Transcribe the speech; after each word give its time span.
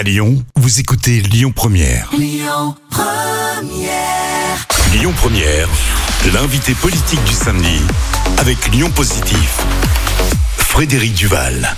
À 0.00 0.02
Lyon, 0.02 0.42
vous 0.56 0.80
écoutez 0.80 1.20
Lyon 1.20 1.52
Première. 1.54 2.08
Lyon 2.18 2.74
Première, 5.14 5.68
l'invité 6.32 6.72
politique 6.72 7.22
du 7.24 7.34
samedi 7.34 7.82
avec 8.38 8.72
Lyon 8.72 8.90
Positif. 8.90 9.58
Frédéric 10.56 11.12
Duval. 11.12 11.76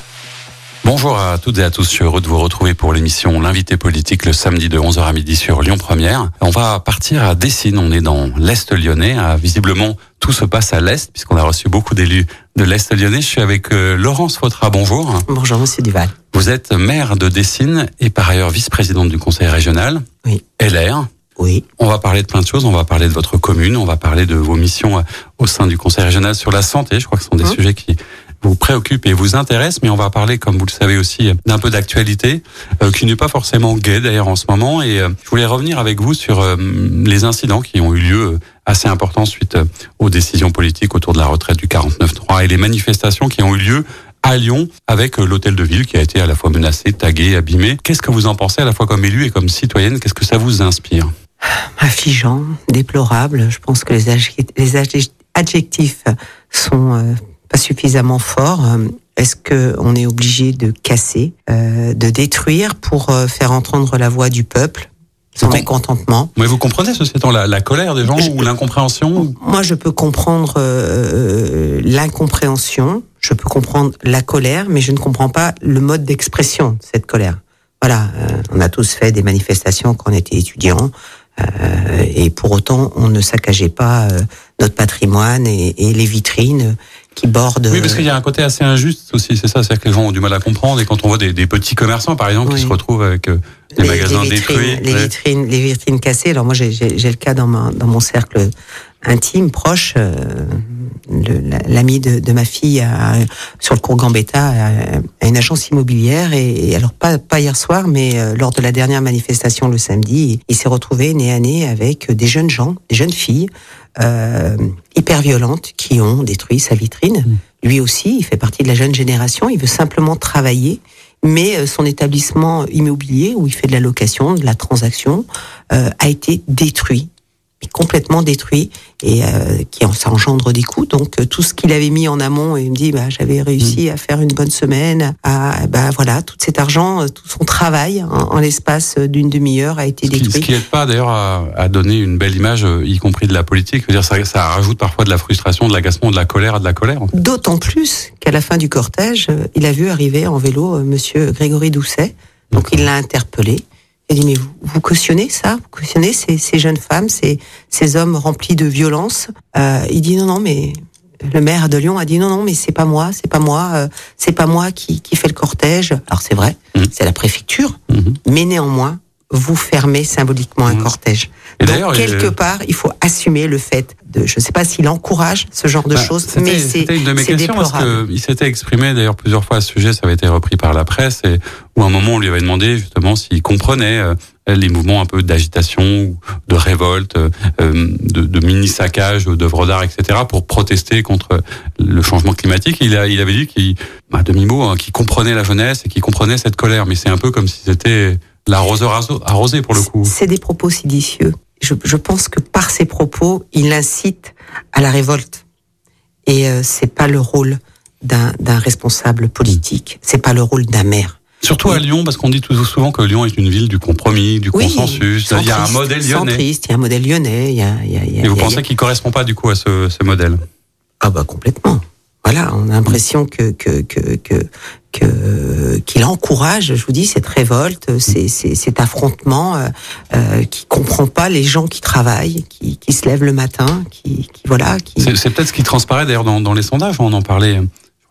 Bonjour 0.84 1.18
à 1.18 1.36
toutes 1.38 1.58
et 1.58 1.64
à 1.64 1.72
tous, 1.72 1.82
je 1.82 1.88
suis 1.88 2.04
heureux 2.04 2.20
de 2.20 2.28
vous 2.28 2.38
retrouver 2.38 2.74
pour 2.74 2.92
l'émission 2.92 3.40
L'invité 3.40 3.76
politique 3.76 4.24
le 4.24 4.32
samedi 4.32 4.68
de 4.68 4.78
11h 4.78 5.02
à 5.02 5.12
midi 5.12 5.34
sur 5.34 5.60
Lyon 5.60 5.76
Première. 5.76 6.30
On 6.40 6.50
va 6.50 6.78
partir 6.78 7.24
à 7.24 7.34
Dessines, 7.34 7.78
on 7.78 7.90
est 7.90 8.02
dans 8.02 8.30
l'Est 8.36 8.72
lyonnais. 8.72 9.16
Ah, 9.18 9.34
visiblement, 9.36 9.96
tout 10.20 10.30
se 10.30 10.44
passe 10.44 10.72
à 10.72 10.80
l'Est 10.80 11.10
puisqu'on 11.12 11.38
a 11.38 11.42
reçu 11.42 11.68
beaucoup 11.68 11.96
d'élus 11.96 12.28
de 12.54 12.62
l'Est 12.62 12.94
lyonnais. 12.94 13.20
Je 13.20 13.26
suis 13.26 13.40
avec 13.40 13.72
euh, 13.72 13.96
Laurence 13.96 14.36
Fautra, 14.36 14.70
bonjour. 14.70 15.18
Bonjour, 15.26 15.58
monsieur 15.58 15.82
Duval. 15.82 16.08
Vous 16.42 16.50
êtes 16.50 16.72
maire 16.72 17.16
de 17.16 17.28
Dessines 17.28 17.86
et 18.00 18.10
par 18.10 18.28
ailleurs 18.28 18.50
vice-présidente 18.50 19.08
du 19.08 19.16
conseil 19.16 19.46
régional. 19.46 20.02
Oui. 20.26 20.42
LR. 20.60 21.06
Oui. 21.38 21.64
On 21.78 21.86
va 21.86 21.98
parler 21.98 22.22
de 22.22 22.26
plein 22.26 22.40
de 22.40 22.46
choses. 22.48 22.64
On 22.64 22.72
va 22.72 22.82
parler 22.82 23.06
de 23.06 23.12
votre 23.12 23.36
commune. 23.36 23.76
On 23.76 23.84
va 23.84 23.96
parler 23.96 24.26
de 24.26 24.34
vos 24.34 24.56
missions 24.56 24.98
euh, 24.98 25.02
au 25.38 25.46
sein 25.46 25.68
du 25.68 25.78
conseil 25.78 26.02
régional 26.02 26.34
sur 26.34 26.50
la 26.50 26.62
santé. 26.62 26.98
Je 26.98 27.06
crois 27.06 27.16
que 27.16 27.22
ce 27.22 27.30
sont 27.30 27.36
des 27.36 27.44
Hum. 27.44 27.54
sujets 27.54 27.74
qui 27.74 27.94
vous 28.42 28.56
préoccupent 28.56 29.06
et 29.06 29.12
vous 29.12 29.36
intéressent. 29.36 29.84
Mais 29.84 29.88
on 29.88 29.94
va 29.94 30.10
parler, 30.10 30.38
comme 30.38 30.58
vous 30.58 30.66
le 30.66 30.72
savez 30.72 30.98
aussi, 30.98 31.30
d'un 31.46 31.60
peu 31.60 31.70
d'actualité 31.70 32.42
euh, 32.82 32.90
qui 32.90 33.06
n'est 33.06 33.14
pas 33.14 33.28
forcément 33.28 33.76
gaie 33.76 34.00
d'ailleurs 34.00 34.26
en 34.26 34.34
ce 34.34 34.46
moment. 34.48 34.82
Et 34.82 34.98
euh, 34.98 35.10
je 35.22 35.30
voulais 35.30 35.46
revenir 35.46 35.78
avec 35.78 36.00
vous 36.00 36.12
sur 36.12 36.40
euh, 36.40 36.56
les 36.58 37.22
incidents 37.22 37.60
qui 37.60 37.80
ont 37.80 37.94
eu 37.94 38.00
lieu 38.00 38.40
assez 38.66 38.88
importants 38.88 39.26
suite 39.26 39.56
aux 40.00 40.10
décisions 40.10 40.50
politiques 40.50 40.96
autour 40.96 41.12
de 41.12 41.18
la 41.18 41.26
retraite 41.26 41.58
du 41.58 41.68
49.3 41.68 42.44
et 42.44 42.48
les 42.48 42.56
manifestations 42.56 43.28
qui 43.28 43.44
ont 43.44 43.54
eu 43.54 43.58
lieu 43.58 43.84
à 44.22 44.36
Lyon 44.36 44.68
avec 44.86 45.18
euh, 45.18 45.24
l'hôtel 45.24 45.56
de 45.56 45.62
ville 45.64 45.86
qui 45.86 45.96
a 45.96 46.02
été 46.02 46.20
à 46.20 46.26
la 46.26 46.34
fois 46.34 46.50
menacé, 46.50 46.92
tagué, 46.92 47.36
abîmé. 47.36 47.76
Qu'est-ce 47.82 48.02
que 48.02 48.10
vous 48.10 48.26
en 48.26 48.34
pensez 48.34 48.62
à 48.62 48.64
la 48.64 48.72
fois 48.72 48.86
comme 48.86 49.04
élu 49.04 49.24
et 49.24 49.30
comme 49.30 49.48
citoyenne? 49.48 49.98
Qu'est-ce 50.00 50.14
que 50.14 50.24
ça 50.24 50.38
vous 50.38 50.62
inspire? 50.62 51.10
Affligeant, 51.78 52.42
déplorable. 52.68 53.48
Je 53.50 53.58
pense 53.58 53.82
que 53.84 53.92
les, 53.94 54.04
les 54.56 54.72
adje- 54.76 55.10
adjectifs 55.34 56.04
sont 56.50 56.94
euh, 56.94 57.14
pas 57.48 57.58
suffisamment 57.58 58.18
forts. 58.20 58.64
Est-ce 59.16 59.36
que 59.36 59.74
on 59.78 59.94
est 59.96 60.06
obligé 60.06 60.52
de 60.52 60.70
casser, 60.70 61.32
euh, 61.50 61.92
de 61.94 62.10
détruire 62.10 62.76
pour 62.76 63.12
faire 63.28 63.52
entendre 63.52 63.98
la 63.98 64.08
voix 64.08 64.30
du 64.30 64.44
peuple, 64.44 64.90
son 65.34 65.48
mécontentement 65.48 66.30
Mais 66.36 66.46
vous 66.46 66.58
comprenez, 66.58 66.92
ceci 66.94 67.12
étant, 67.16 67.30
la, 67.30 67.46
la 67.46 67.60
colère 67.60 67.94
des 67.94 68.04
gens 68.04 68.18
Je- 68.18 68.30
ou 68.30 68.42
l'incompréhension 68.42 69.34
Moi, 69.40 69.62
je 69.62 69.74
peux 69.74 69.90
comprendre 69.92 70.54
euh, 70.58 71.80
l'incompréhension, 71.84 73.02
je 73.20 73.34
peux 73.34 73.48
comprendre 73.48 73.92
la 74.02 74.22
colère, 74.22 74.66
mais 74.68 74.80
je 74.80 74.92
ne 74.92 74.98
comprends 74.98 75.28
pas 75.28 75.54
le 75.62 75.80
mode 75.80 76.04
d'expression 76.04 76.70
de 76.72 76.78
cette 76.80 77.06
colère. 77.06 77.38
Voilà, 77.80 78.08
euh, 78.16 78.42
on 78.52 78.60
a 78.60 78.68
tous 78.68 78.90
fait 78.92 79.10
des 79.12 79.22
manifestations 79.22 79.94
quand 79.94 80.10
on 80.10 80.14
était 80.14 80.36
étudiant, 80.36 80.90
euh, 81.40 82.04
et 82.14 82.30
pour 82.30 82.52
autant, 82.52 82.92
on 82.96 83.08
ne 83.08 83.20
saccageait 83.20 83.70
pas 83.70 84.02
euh, 84.04 84.20
notre 84.60 84.74
patrimoine 84.74 85.46
et, 85.46 85.74
et 85.88 85.92
les 85.92 86.04
vitrines 86.06 86.76
qui. 87.14 87.26
Oui, 87.26 87.80
parce 87.80 87.94
qu'il 87.94 88.04
y 88.04 88.10
a 88.10 88.16
un 88.16 88.20
côté 88.20 88.42
assez 88.42 88.64
injuste 88.64 89.10
aussi, 89.12 89.36
c'est 89.36 89.48
ça, 89.48 89.62
c'est-à-dire 89.62 89.80
que 89.80 89.88
les 89.88 89.94
gens 89.94 90.02
ont 90.02 90.12
du 90.12 90.20
mal 90.20 90.32
à 90.32 90.40
comprendre 90.40 90.80
et 90.80 90.84
quand 90.86 91.04
on 91.04 91.08
voit 91.08 91.18
des, 91.18 91.32
des 91.32 91.46
petits 91.46 91.74
commerçants, 91.74 92.16
par 92.16 92.28
exemple, 92.28 92.54
qui 92.54 92.60
se 92.62 92.66
retrouvent 92.66 93.02
avec 93.02 93.28
euh, 93.28 93.38
des 93.76 93.82
les, 93.82 93.88
magasins 93.88 94.22
les 94.24 94.30
vitrines, 94.30 94.56
détruits. 94.56 94.80
les 94.84 94.92
ouais. 94.94 95.02
vitrines, 95.02 95.46
les 95.48 95.60
vitrines 95.60 96.00
cassées. 96.00 96.30
Alors 96.30 96.44
moi, 96.44 96.54
j'ai- 96.54 96.70
le 96.70 97.12
cas 97.14 97.34
dans, 97.34 97.46
ma, 97.46 97.70
dans 97.72 97.86
mon 97.86 98.00
cercle 98.00 98.48
intime, 99.04 99.50
proche. 99.50 99.94
euh, 99.96 100.12
L'ami 101.66 101.98
de, 102.00 102.20
de 102.20 102.32
ma 102.32 102.44
fille 102.44 102.80
a, 102.80 103.14
sur 103.58 103.74
le 103.74 103.80
cours 103.80 103.96
Gambetta 103.96 104.46
a, 104.48 104.68
a 105.20 105.26
une 105.26 105.36
agence 105.36 105.68
immobilière 105.68 106.32
et, 106.32 106.70
et 106.70 106.76
alors 106.76 106.92
pas 106.92 107.18
pas 107.18 107.40
hier 107.40 107.56
soir, 107.56 107.88
mais 107.88 108.18
euh, 108.18 108.34
lors 108.36 108.50
de 108.50 108.62
la 108.62 108.70
dernière 108.72 109.02
manifestation 109.02 109.68
le 109.68 109.78
samedi, 109.78 110.40
il 110.48 110.54
s'est 110.56 110.68
retrouvé 110.68 111.12
nez 111.12 111.32
à 111.32 111.40
nez 111.40 111.68
avec 111.68 112.10
des 112.12 112.26
jeunes 112.26 112.48
gens, 112.50 112.76
des 112.88 112.94
jeunes 112.94 113.12
filles 113.12 113.48
euh, 114.00 114.56
hyper 114.96 115.20
violentes 115.22 115.72
qui 115.76 116.00
ont 116.00 116.22
détruit 116.22 116.60
sa 116.60 116.76
vitrine. 116.76 117.38
Lui 117.64 117.80
aussi, 117.80 118.18
il 118.20 118.24
fait 118.24 118.36
partie 118.36 118.62
de 118.62 118.68
la 118.68 118.74
jeune 118.74 118.94
génération. 118.94 119.48
Il 119.48 119.58
veut 119.58 119.66
simplement 119.66 120.16
travailler 120.16 120.80
mais 121.24 121.56
euh, 121.56 121.66
son 121.66 121.84
établissement 121.84 122.66
immobilier 122.66 123.34
où 123.36 123.46
il 123.46 123.52
fait 123.52 123.68
de 123.68 123.72
la 123.72 123.78
location, 123.80 124.34
de 124.34 124.44
la 124.44 124.54
transaction, 124.56 125.24
euh, 125.72 125.88
a 126.00 126.08
été 126.08 126.42
détruit, 126.48 127.10
complètement 127.68 128.22
détruit, 128.22 128.70
et 129.02 129.24
euh, 129.24 129.62
qui 129.70 129.84
en, 129.84 129.92
ça 129.92 130.10
engendre 130.10 130.52
des 130.52 130.62
coûts. 130.62 130.86
Donc 130.86 131.20
euh, 131.20 131.24
tout 131.26 131.42
ce 131.42 131.54
qu'il 131.54 131.72
avait 131.72 131.90
mis 131.90 132.08
en 132.08 132.20
amont, 132.20 132.56
et 132.56 132.62
il 132.62 132.70
me 132.70 132.76
dit, 132.76 132.92
bah, 132.92 133.08
j'avais 133.08 133.42
réussi 133.42 133.90
à 133.90 133.96
faire 133.96 134.20
une 134.20 134.32
bonne 134.32 134.50
semaine, 134.50 135.14
à 135.22 135.66
bah 135.66 135.90
voilà, 135.94 136.22
tout 136.22 136.36
cet 136.38 136.58
argent, 136.58 137.02
euh, 137.02 137.08
tout 137.08 137.26
son 137.28 137.44
travail 137.44 138.02
en, 138.02 138.08
en 138.08 138.38
l'espace 138.38 138.96
d'une 138.98 139.30
demi-heure 139.30 139.78
a 139.78 139.86
été 139.86 140.08
qui, 140.08 140.18
ce 140.18 140.22
détruit. 140.24 140.42
qui 140.42 140.54
aide 140.54 140.64
pas 140.64 140.86
d'ailleurs 140.86 141.08
à, 141.08 141.44
à 141.56 141.68
donner 141.68 141.98
une 141.98 142.18
belle 142.18 142.36
image, 142.36 142.64
euh, 142.64 142.82
y 142.84 142.98
compris 142.98 143.26
de 143.26 143.34
la 143.34 143.42
politique. 143.42 143.82
Je 143.82 143.86
veux 143.86 143.98
dire, 144.00 144.04
ça, 144.04 144.22
ça 144.24 144.48
rajoute 144.48 144.78
parfois 144.78 145.04
de 145.04 145.10
la 145.10 145.18
frustration, 145.18 145.68
de 145.68 145.72
l'agacement, 145.72 146.10
de 146.10 146.16
la 146.16 146.24
colère, 146.24 146.60
de 146.60 146.64
la 146.64 146.72
colère. 146.72 147.00
D'autant 147.12 147.58
plus 147.58 148.12
qu'à 148.20 148.30
la 148.30 148.40
fin 148.40 148.56
du 148.56 148.68
cortège, 148.68 149.28
il 149.54 149.66
a 149.66 149.72
vu 149.72 149.88
arriver 149.88 150.26
en 150.26 150.38
vélo 150.38 150.78
Monsieur 150.84 151.32
Grégory 151.32 151.70
Doucet. 151.70 152.14
Donc 152.50 152.68
il 152.72 152.84
l'a 152.84 152.94
interpellé. 152.96 153.56
Il 154.12 154.18
a 154.18 154.20
dit 154.20 154.26
mais 154.26 154.34
vous, 154.34 154.50
vous 154.60 154.80
cautionnez 154.82 155.30
ça 155.30 155.54
Vous 155.56 155.68
cautionnez 155.70 156.12
ces, 156.12 156.36
ces 156.36 156.58
jeunes 156.58 156.76
femmes, 156.76 157.08
ces, 157.08 157.38
ces 157.70 157.96
hommes 157.96 158.14
remplis 158.14 158.56
de 158.56 158.66
violence 158.66 159.28
euh, 159.56 159.86
Il 159.90 160.02
dit 160.02 160.16
non 160.16 160.26
non 160.26 160.38
mais 160.38 160.74
le 161.32 161.40
maire 161.40 161.70
de 161.70 161.78
Lyon 161.78 161.96
a 161.96 162.04
dit 162.04 162.18
non 162.18 162.28
non 162.28 162.42
mais 162.42 162.52
c'est 162.52 162.72
pas 162.72 162.84
moi, 162.84 163.10
c'est 163.14 163.28
pas 163.30 163.38
moi, 163.38 163.70
euh, 163.74 163.88
c'est 164.18 164.32
pas 164.32 164.46
moi 164.46 164.70
qui, 164.70 165.00
qui 165.00 165.16
fait 165.16 165.28
le 165.28 165.34
cortège. 165.34 165.92
Alors 166.08 166.20
c'est 166.20 166.34
vrai, 166.34 166.56
Mhm. 166.74 166.86
c'est 166.92 167.04
la 167.06 167.12
préfecture, 167.12 167.78
Mhm. 167.88 168.14
mais 168.28 168.44
néanmoins 168.44 168.98
vous 169.30 169.56
fermez 169.56 170.04
symboliquement 170.04 170.66
un 170.66 170.74
Mhm. 170.74 170.82
cortège. 170.82 171.30
Et 171.62 171.66
Donc 171.66 171.74
d'ailleurs, 171.74 171.92
quelque 171.92 172.28
part 172.28 172.58
il 172.66 172.74
faut 172.74 172.90
assumer 173.00 173.46
le 173.46 173.58
fait 173.58 173.96
de, 174.10 174.26
je 174.26 174.34
ne 174.36 174.42
sais 174.42 174.52
pas 174.52 174.64
s'il 174.64 174.88
encourage 174.88 175.46
ce 175.52 175.68
genre 175.68 175.86
de 175.88 175.94
Bah, 175.94 176.04
choses, 176.04 176.26
mais 176.36 176.58
c'est 176.58 176.80
C'était 176.80 176.96
une 176.96 177.04
de 177.04 177.12
mes 177.12 177.24
questions 177.24 177.54
parce 177.54 177.72
qu'il 177.72 178.20
s'était 178.20 178.46
exprimé 178.46 178.92
d'ailleurs 178.94 179.16
plusieurs 179.16 179.44
fois 179.44 179.58
à 179.58 179.60
ce 179.60 179.72
sujet, 179.72 179.92
ça 179.92 180.00
avait 180.02 180.14
été 180.14 180.26
repris 180.26 180.56
par 180.56 180.74
la 180.74 180.84
presse, 180.84 181.22
et 181.24 181.38
où 181.76 181.82
à 181.82 181.86
un 181.86 181.90
moment 181.90 182.14
on 182.14 182.18
lui 182.18 182.28
avait 182.28 182.40
demandé 182.40 182.76
justement 182.78 183.16
s'il 183.16 183.40
comprenait 183.42 183.98
euh, 183.98 184.14
les 184.48 184.68
mouvements 184.68 185.00
un 185.00 185.06
peu 185.06 185.22
d'agitation, 185.22 186.16
de 186.48 186.54
révolte, 186.54 187.16
euh, 187.16 187.30
de, 187.60 188.22
de 188.22 188.46
mini-saccage 188.46 189.26
d'œuvres 189.26 189.66
d'art, 189.66 189.84
etc., 189.84 190.20
pour 190.28 190.46
protester 190.46 191.02
contre 191.02 191.42
le 191.78 192.02
changement 192.02 192.34
climatique. 192.34 192.78
Il, 192.80 192.96
a, 192.96 193.06
il 193.06 193.20
avait 193.20 193.34
dit 193.34 193.46
qu'il, 193.46 193.76
à 194.12 194.22
demi-mot, 194.24 194.62
hein, 194.64 194.76
qu'il 194.76 194.92
comprenait 194.92 195.34
la 195.34 195.44
jeunesse 195.44 195.82
et 195.86 195.88
qu'il 195.88 196.02
comprenait 196.02 196.38
cette 196.38 196.56
colère, 196.56 196.86
mais 196.86 196.96
c'est 196.96 197.08
un 197.08 197.18
peu 197.18 197.30
comme 197.30 197.46
si 197.46 197.60
c'était 197.64 198.18
l'arroseur 198.48 198.92
arrosé 199.24 199.62
pour 199.62 199.74
le 199.74 199.80
coup. 199.80 200.04
C'est 200.04 200.26
des 200.26 200.38
propos 200.38 200.68
séditieux. 200.70 201.32
Je, 201.62 201.74
je 201.84 201.96
pense 201.96 202.28
que 202.28 202.40
par 202.40 202.70
ces 202.70 202.84
propos, 202.84 203.44
il 203.52 203.72
incite 203.72 204.34
à 204.72 204.80
la 204.80 204.90
révolte. 204.90 205.46
Et 206.26 206.48
euh, 206.48 206.62
c'est 206.62 206.92
pas 206.92 207.06
le 207.08 207.20
rôle 207.20 207.58
d'un 208.02 208.58
responsable 208.58 209.28
politique. 209.28 209.98
C'est 210.02 210.18
pas 210.20 210.32
le 210.34 210.42
rôle 210.42 210.66
d'un 210.66 210.82
maire. 210.82 211.20
Surtout 211.40 211.70
à 211.70 211.78
Lyon, 211.78 212.04
parce 212.04 212.16
qu'on 212.16 212.30
dit 212.30 212.40
tout 212.40 212.54
souvent 212.64 212.92
que 212.92 213.02
Lyon 213.02 213.24
est 213.24 213.36
une 213.36 213.48
ville 213.48 213.68
du 213.68 213.78
compromis, 213.78 214.38
du 214.40 214.50
consensus. 214.52 215.32
Il 215.40 215.46
y 215.46 215.50
a 215.50 215.64
un 215.64 215.68
modèle 215.68 215.98
lyonnais. 216.08 216.30
Centriste, 216.32 216.66
il 216.66 216.68
y 216.70 216.72
a 216.72 216.74
un 216.76 216.78
modèle 216.78 217.02
lyonnais. 217.06 217.50
Il 217.52 217.56
y 217.56 217.62
a, 217.62 217.74
il 217.84 217.90
y 217.92 217.96
a, 217.96 218.04
il 218.04 218.16
y 218.16 218.20
a- 218.20 218.24
Et 218.24 218.28
vous 218.28 218.36
pensez 218.36 218.62
qu'il 218.62 218.76
correspond 218.76 219.10
pas 219.10 219.24
du 219.24 219.34
coup 219.34 219.50
à 219.50 219.54
ce, 219.56 219.88
ce 219.88 220.04
modèle? 220.04 220.36
Ah 221.00 221.10
bah 221.10 221.24
complètement. 221.24 221.80
Voilà, 222.24 222.52
on 222.54 222.68
a 222.68 222.72
l'impression 222.74 223.26
que 223.26 223.50
que 223.52 223.80
que 223.82 224.14
que 224.16 224.46
qu'il 224.92 226.04
encourage, 226.04 226.74
je 226.74 226.84
vous 226.86 226.92
dis, 226.92 227.06
cette 227.06 227.26
révolte, 227.26 227.98
ces- 227.98 228.28
ces- 228.28 228.54
cet 228.54 228.78
affrontement, 228.80 229.56
euh, 229.56 229.68
euh, 230.14 230.44
qui 230.44 230.66
comprend 230.66 231.06
pas 231.06 231.28
les 231.28 231.42
gens 231.42 231.66
qui 231.66 231.80
travaillent, 231.80 232.44
qui, 232.48 232.76
qui 232.76 232.92
se 232.92 233.06
lèvent 233.06 233.24
le 233.24 233.32
matin, 233.32 233.82
qui, 233.90 234.28
qui 234.32 234.42
voilà, 234.46 234.78
qui. 234.78 235.00
C'est 235.02 235.30
peut-être 235.30 235.48
ce 235.48 235.52
qui 235.52 235.62
transparaît 235.62 236.04
d'ailleurs 236.06 236.24
dans, 236.24 236.40
dans 236.40 236.54
les 236.54 236.62
sondages. 236.62 236.96
On 237.00 237.12
en 237.12 237.22
parlait 237.22 237.56
euh, 237.58 237.62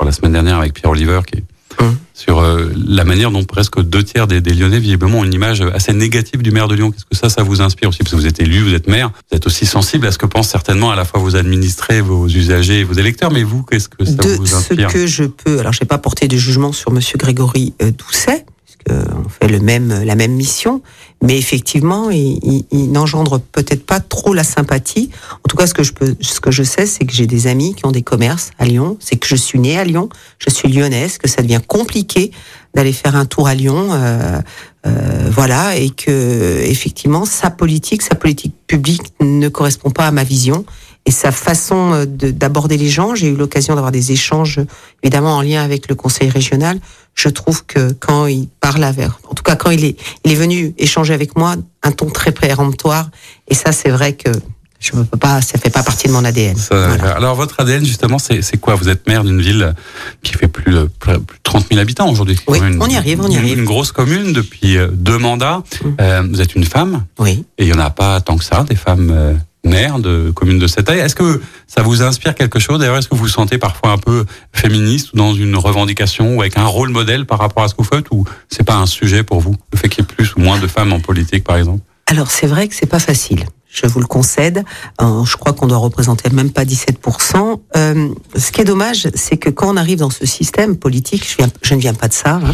la 0.03 0.11
semaine 0.11 0.33
dernière 0.33 0.57
avec 0.57 0.73
Pierre 0.73 0.91
Oliver, 0.91 1.21
qui, 1.31 1.43
Hum. 1.79 1.95
sur 2.13 2.39
euh, 2.39 2.71
la 2.87 3.03
manière 3.05 3.31
dont 3.31 3.43
presque 3.43 3.81
deux 3.81 4.03
tiers 4.03 4.27
des, 4.27 4.41
des 4.41 4.53
Lyonnais 4.53 4.79
visiblement 4.79 5.19
ont 5.19 5.23
une 5.23 5.33
image 5.33 5.61
assez 5.73 5.93
négative 5.93 6.41
du 6.41 6.51
maire 6.51 6.67
de 6.67 6.75
Lyon. 6.75 6.91
Qu'est-ce 6.91 7.05
que 7.05 7.15
ça, 7.15 7.29
ça 7.29 7.43
vous 7.43 7.61
inspire 7.61 7.89
aussi? 7.89 7.99
Parce 7.99 8.11
que 8.11 8.15
vous 8.17 8.27
êtes 8.27 8.39
élu, 8.41 8.61
vous 8.61 8.73
êtes 8.73 8.87
maire, 8.87 9.11
vous 9.31 9.37
êtes 9.37 9.47
aussi 9.47 9.65
sensible 9.65 10.05
à 10.07 10.11
ce 10.11 10.17
que 10.17 10.25
pensent 10.25 10.49
certainement 10.49 10.91
à 10.91 10.95
la 10.95 11.05
fois 11.05 11.19
vos 11.19 11.35
administrés, 11.35 12.01
vos 12.01 12.27
usagers 12.27 12.79
et 12.79 12.83
vos 12.83 12.93
électeurs. 12.93 13.31
Mais 13.31 13.43
vous, 13.43 13.63
qu'est-ce 13.63 13.89
que 13.89 14.03
ça 14.05 14.11
de 14.11 14.27
vous 14.35 14.45
ce 14.45 14.55
inspire? 14.55 14.89
que 14.89 15.07
je 15.07 15.23
peux. 15.23 15.59
Alors, 15.59 15.73
je 15.73 15.79
n'ai 15.81 15.87
pas 15.87 15.97
porté 15.97 16.27
de 16.27 16.37
jugement 16.37 16.73
sur 16.73 16.91
Monsieur 16.91 17.17
Grégory 17.17 17.73
euh, 17.81 17.91
Doucet, 17.91 18.45
on 18.89 19.29
fait 19.29 19.47
le 19.47 19.59
même, 19.59 20.03
la 20.03 20.15
même 20.15 20.33
mission, 20.33 20.81
mais 21.23 21.37
effectivement, 21.37 22.09
il, 22.09 22.39
il- 22.43 22.65
il 22.71 22.91
n'engendre 22.91 23.39
peut-être 23.39 23.85
pas 23.85 23.99
trop 23.99 24.33
la 24.33 24.43
sympathie. 24.43 25.09
En 25.45 25.47
tout 25.49 25.55
cas, 25.55 25.67
ce 25.67 25.73
que 25.73 25.83
je 25.83 25.93
peux, 25.93 26.15
ce 26.21 26.39
que 26.39 26.51
je 26.51 26.63
sais, 26.63 26.85
c'est 26.85 27.05
que 27.05 27.13
j'ai 27.13 27.27
des 27.27 27.47
amis 27.47 27.75
qui 27.75 27.85
ont 27.85 27.91
des 27.91 28.01
commerces 28.01 28.51
à 28.59 28.65
Lyon. 28.65 28.97
C'est 28.99 29.17
que 29.17 29.27
je 29.27 29.35
suis 29.35 29.59
née 29.59 29.77
à 29.77 29.83
Lyon, 29.83 30.09
je 30.39 30.49
suis 30.49 30.67
lyonnaise, 30.69 31.17
que 31.17 31.27
ça 31.29 31.41
devient 31.41 31.61
compliqué 31.67 32.31
d'aller 32.73 32.93
faire 32.93 33.15
un 33.15 33.25
tour 33.25 33.47
à 33.47 33.55
Lyon. 33.55 33.89
euh, 33.91 34.41
euh, 34.87 35.29
voilà, 35.31 35.75
et 35.77 35.91
que 35.91 36.61
effectivement, 36.63 37.23
sa 37.25 37.49
politique, 37.51 38.01
sa 38.01 38.15
politique 38.15 38.53
publique 38.67 39.13
ne 39.19 39.47
correspond 39.49 39.91
pas 39.91 40.07
à 40.07 40.11
ma 40.11 40.23
vision. 40.23 40.65
et 41.07 41.11
sa 41.11 41.31
façon 41.31 41.93
euh, 41.93 42.05
de- 42.05 42.29
d'aborder 42.29 42.77
les 42.77 42.87
gens. 42.89 43.15
J'ai 43.15 43.27
eu 43.29 43.35
l'occasion 43.35 43.73
d'avoir 43.73 43.91
des 43.91 44.11
échanges, 44.11 44.59
évidemment 45.01 45.35
en 45.37 45.41
lien 45.41 45.63
avec 45.63 45.87
le 45.89 45.95
conseil 45.95 46.29
régional. 46.29 46.79
Je 47.15 47.27
trouve 47.29 47.65
que 47.65 47.91
quand 47.93 48.27
il 48.27 48.47
parle 48.59 48.83
avec, 48.83 49.09
en 49.27 49.33
tout 49.33 49.41
cas 49.41 49.55
quand 49.55 49.71
il 49.71 49.83
est, 49.83 49.97
il 50.25 50.31
est 50.31 50.35
venu 50.35 50.75
échanger 50.77 51.13
avec 51.15 51.35
moi, 51.35 51.55
un 51.81 51.91
ton 51.91 52.05
très 52.11 52.31
péremptoire. 52.31 53.09
Et 53.47 53.55
ça, 53.55 53.71
c'est 53.71 53.89
vrai 53.89 54.13
que 54.13 54.29
je 54.81 54.95
ne 54.95 55.03
peux 55.03 55.17
pas, 55.17 55.41
ça 55.41 55.57
fait 55.59 55.69
pas 55.69 55.83
partie 55.83 56.07
de 56.07 56.11
mon 56.11 56.25
ADN. 56.25 56.55
Ça, 56.57 56.87
Voilà. 56.87 57.11
Alors 57.15 57.35
votre 57.35 57.59
ADN 57.59 57.85
justement, 57.85 58.17
c'est 58.19 58.57
quoi? 58.59 58.75
Vous 58.75 58.89
êtes 58.89 59.07
maire 59.07 59.23
d'une 59.23 59.39
ville 59.41 59.73
qui 60.23 60.33
fait 60.33 60.47
plus 60.47 60.73
de, 60.73 60.89
plus 60.99 61.13
de 61.13 61.21
30 61.43 61.67
000 61.69 61.79
habitants 61.79 62.09
aujourd'hui. 62.09 62.37
Oui, 62.47 62.59
on 62.79 62.87
y 62.89 62.97
arrive, 62.97 63.21
on 63.21 63.27
y 63.29 63.33
une- 63.33 63.37
arrive. 63.39 63.59
Une 63.59 63.65
grosse 63.65 63.91
commune 63.91 64.33
depuis 64.33 64.77
euh, 64.77 64.87
deux 64.91 65.17
mandats. 65.19 65.61
Mm. 65.83 65.87
Euh, 66.01 66.23
vous 66.31 66.41
êtes 66.41 66.55
une 66.55 66.65
femme 66.65 67.05
Oui. 67.19 67.45
et 67.59 67.63
il 67.65 67.67
y 67.69 67.73
en 67.73 67.79
a 67.79 67.89
pas 67.91 68.19
tant 68.21 68.37
que 68.37 68.43
ça, 68.43 68.65
des 68.67 68.75
femmes 68.75 69.11
euh, 69.13 69.33
maires 69.63 69.99
de 69.99 70.31
communes 70.31 70.57
de 70.57 70.65
cette 70.65 70.85
taille. 70.85 70.99
Est-ce 70.99 71.13
que 71.15 71.39
ça 71.67 71.83
vous 71.83 72.01
inspire 72.01 72.33
quelque 72.33 72.57
chose? 72.57 72.79
D'ailleurs, 72.79 72.97
est-ce 72.97 73.07
que 73.07 73.13
vous 73.15 73.21
vous 73.23 73.27
sentez 73.29 73.59
parfois 73.59 73.91
un 73.91 73.97
peu 73.99 74.25
féministe 74.51 75.13
ou 75.13 75.17
dans 75.17 75.35
une 75.35 75.55
revendication 75.55 76.35
ou 76.37 76.41
avec 76.41 76.57
un 76.57 76.65
rôle 76.65 76.89
modèle 76.89 77.25
par 77.27 77.37
rapport 77.37 77.63
à 77.63 77.67
ce 77.67 77.75
que 77.75 77.83
vous 77.83 77.87
faites 77.95 78.05
ou 78.11 78.25
c'est 78.49 78.63
pas 78.63 78.75
un 78.77 78.87
sujet 78.87 79.21
pour 79.21 79.39
vous? 79.41 79.55
Le 79.71 79.77
fait 79.77 79.89
qu'il 79.89 80.03
y 80.03 80.07
ait 80.07 80.11
plus 80.15 80.33
ou 80.35 80.39
moins 80.41 80.59
de 80.59 80.65
femmes 80.67 80.91
en 80.93 80.99
politique, 80.99 81.43
par 81.43 81.57
exemple? 81.57 81.81
Alors 82.07 82.31
c'est 82.31 82.47
vrai 82.47 82.67
que 82.67 82.75
c'est 82.75 82.87
pas 82.87 82.99
facile. 82.99 83.45
Je 83.71 83.87
vous 83.87 83.99
le 83.99 84.05
concède. 84.05 84.63
Euh, 85.01 85.23
je 85.23 85.37
crois 85.37 85.53
qu'on 85.53 85.67
doit 85.67 85.77
représenter 85.77 86.29
même 86.29 86.51
pas 86.51 86.65
17%. 86.65 87.59
Euh, 87.77 88.09
ce 88.35 88.51
qui 88.51 88.61
est 88.61 88.65
dommage, 88.65 89.07
c'est 89.15 89.37
que 89.37 89.49
quand 89.49 89.73
on 89.73 89.77
arrive 89.77 89.99
dans 89.99 90.09
ce 90.09 90.25
système 90.25 90.75
politique, 90.75 91.25
je, 91.63 91.73
ne 91.73 91.79
viens 91.79 91.93
pas 91.93 92.09
de 92.09 92.13
ça, 92.13 92.41
hein, 92.43 92.51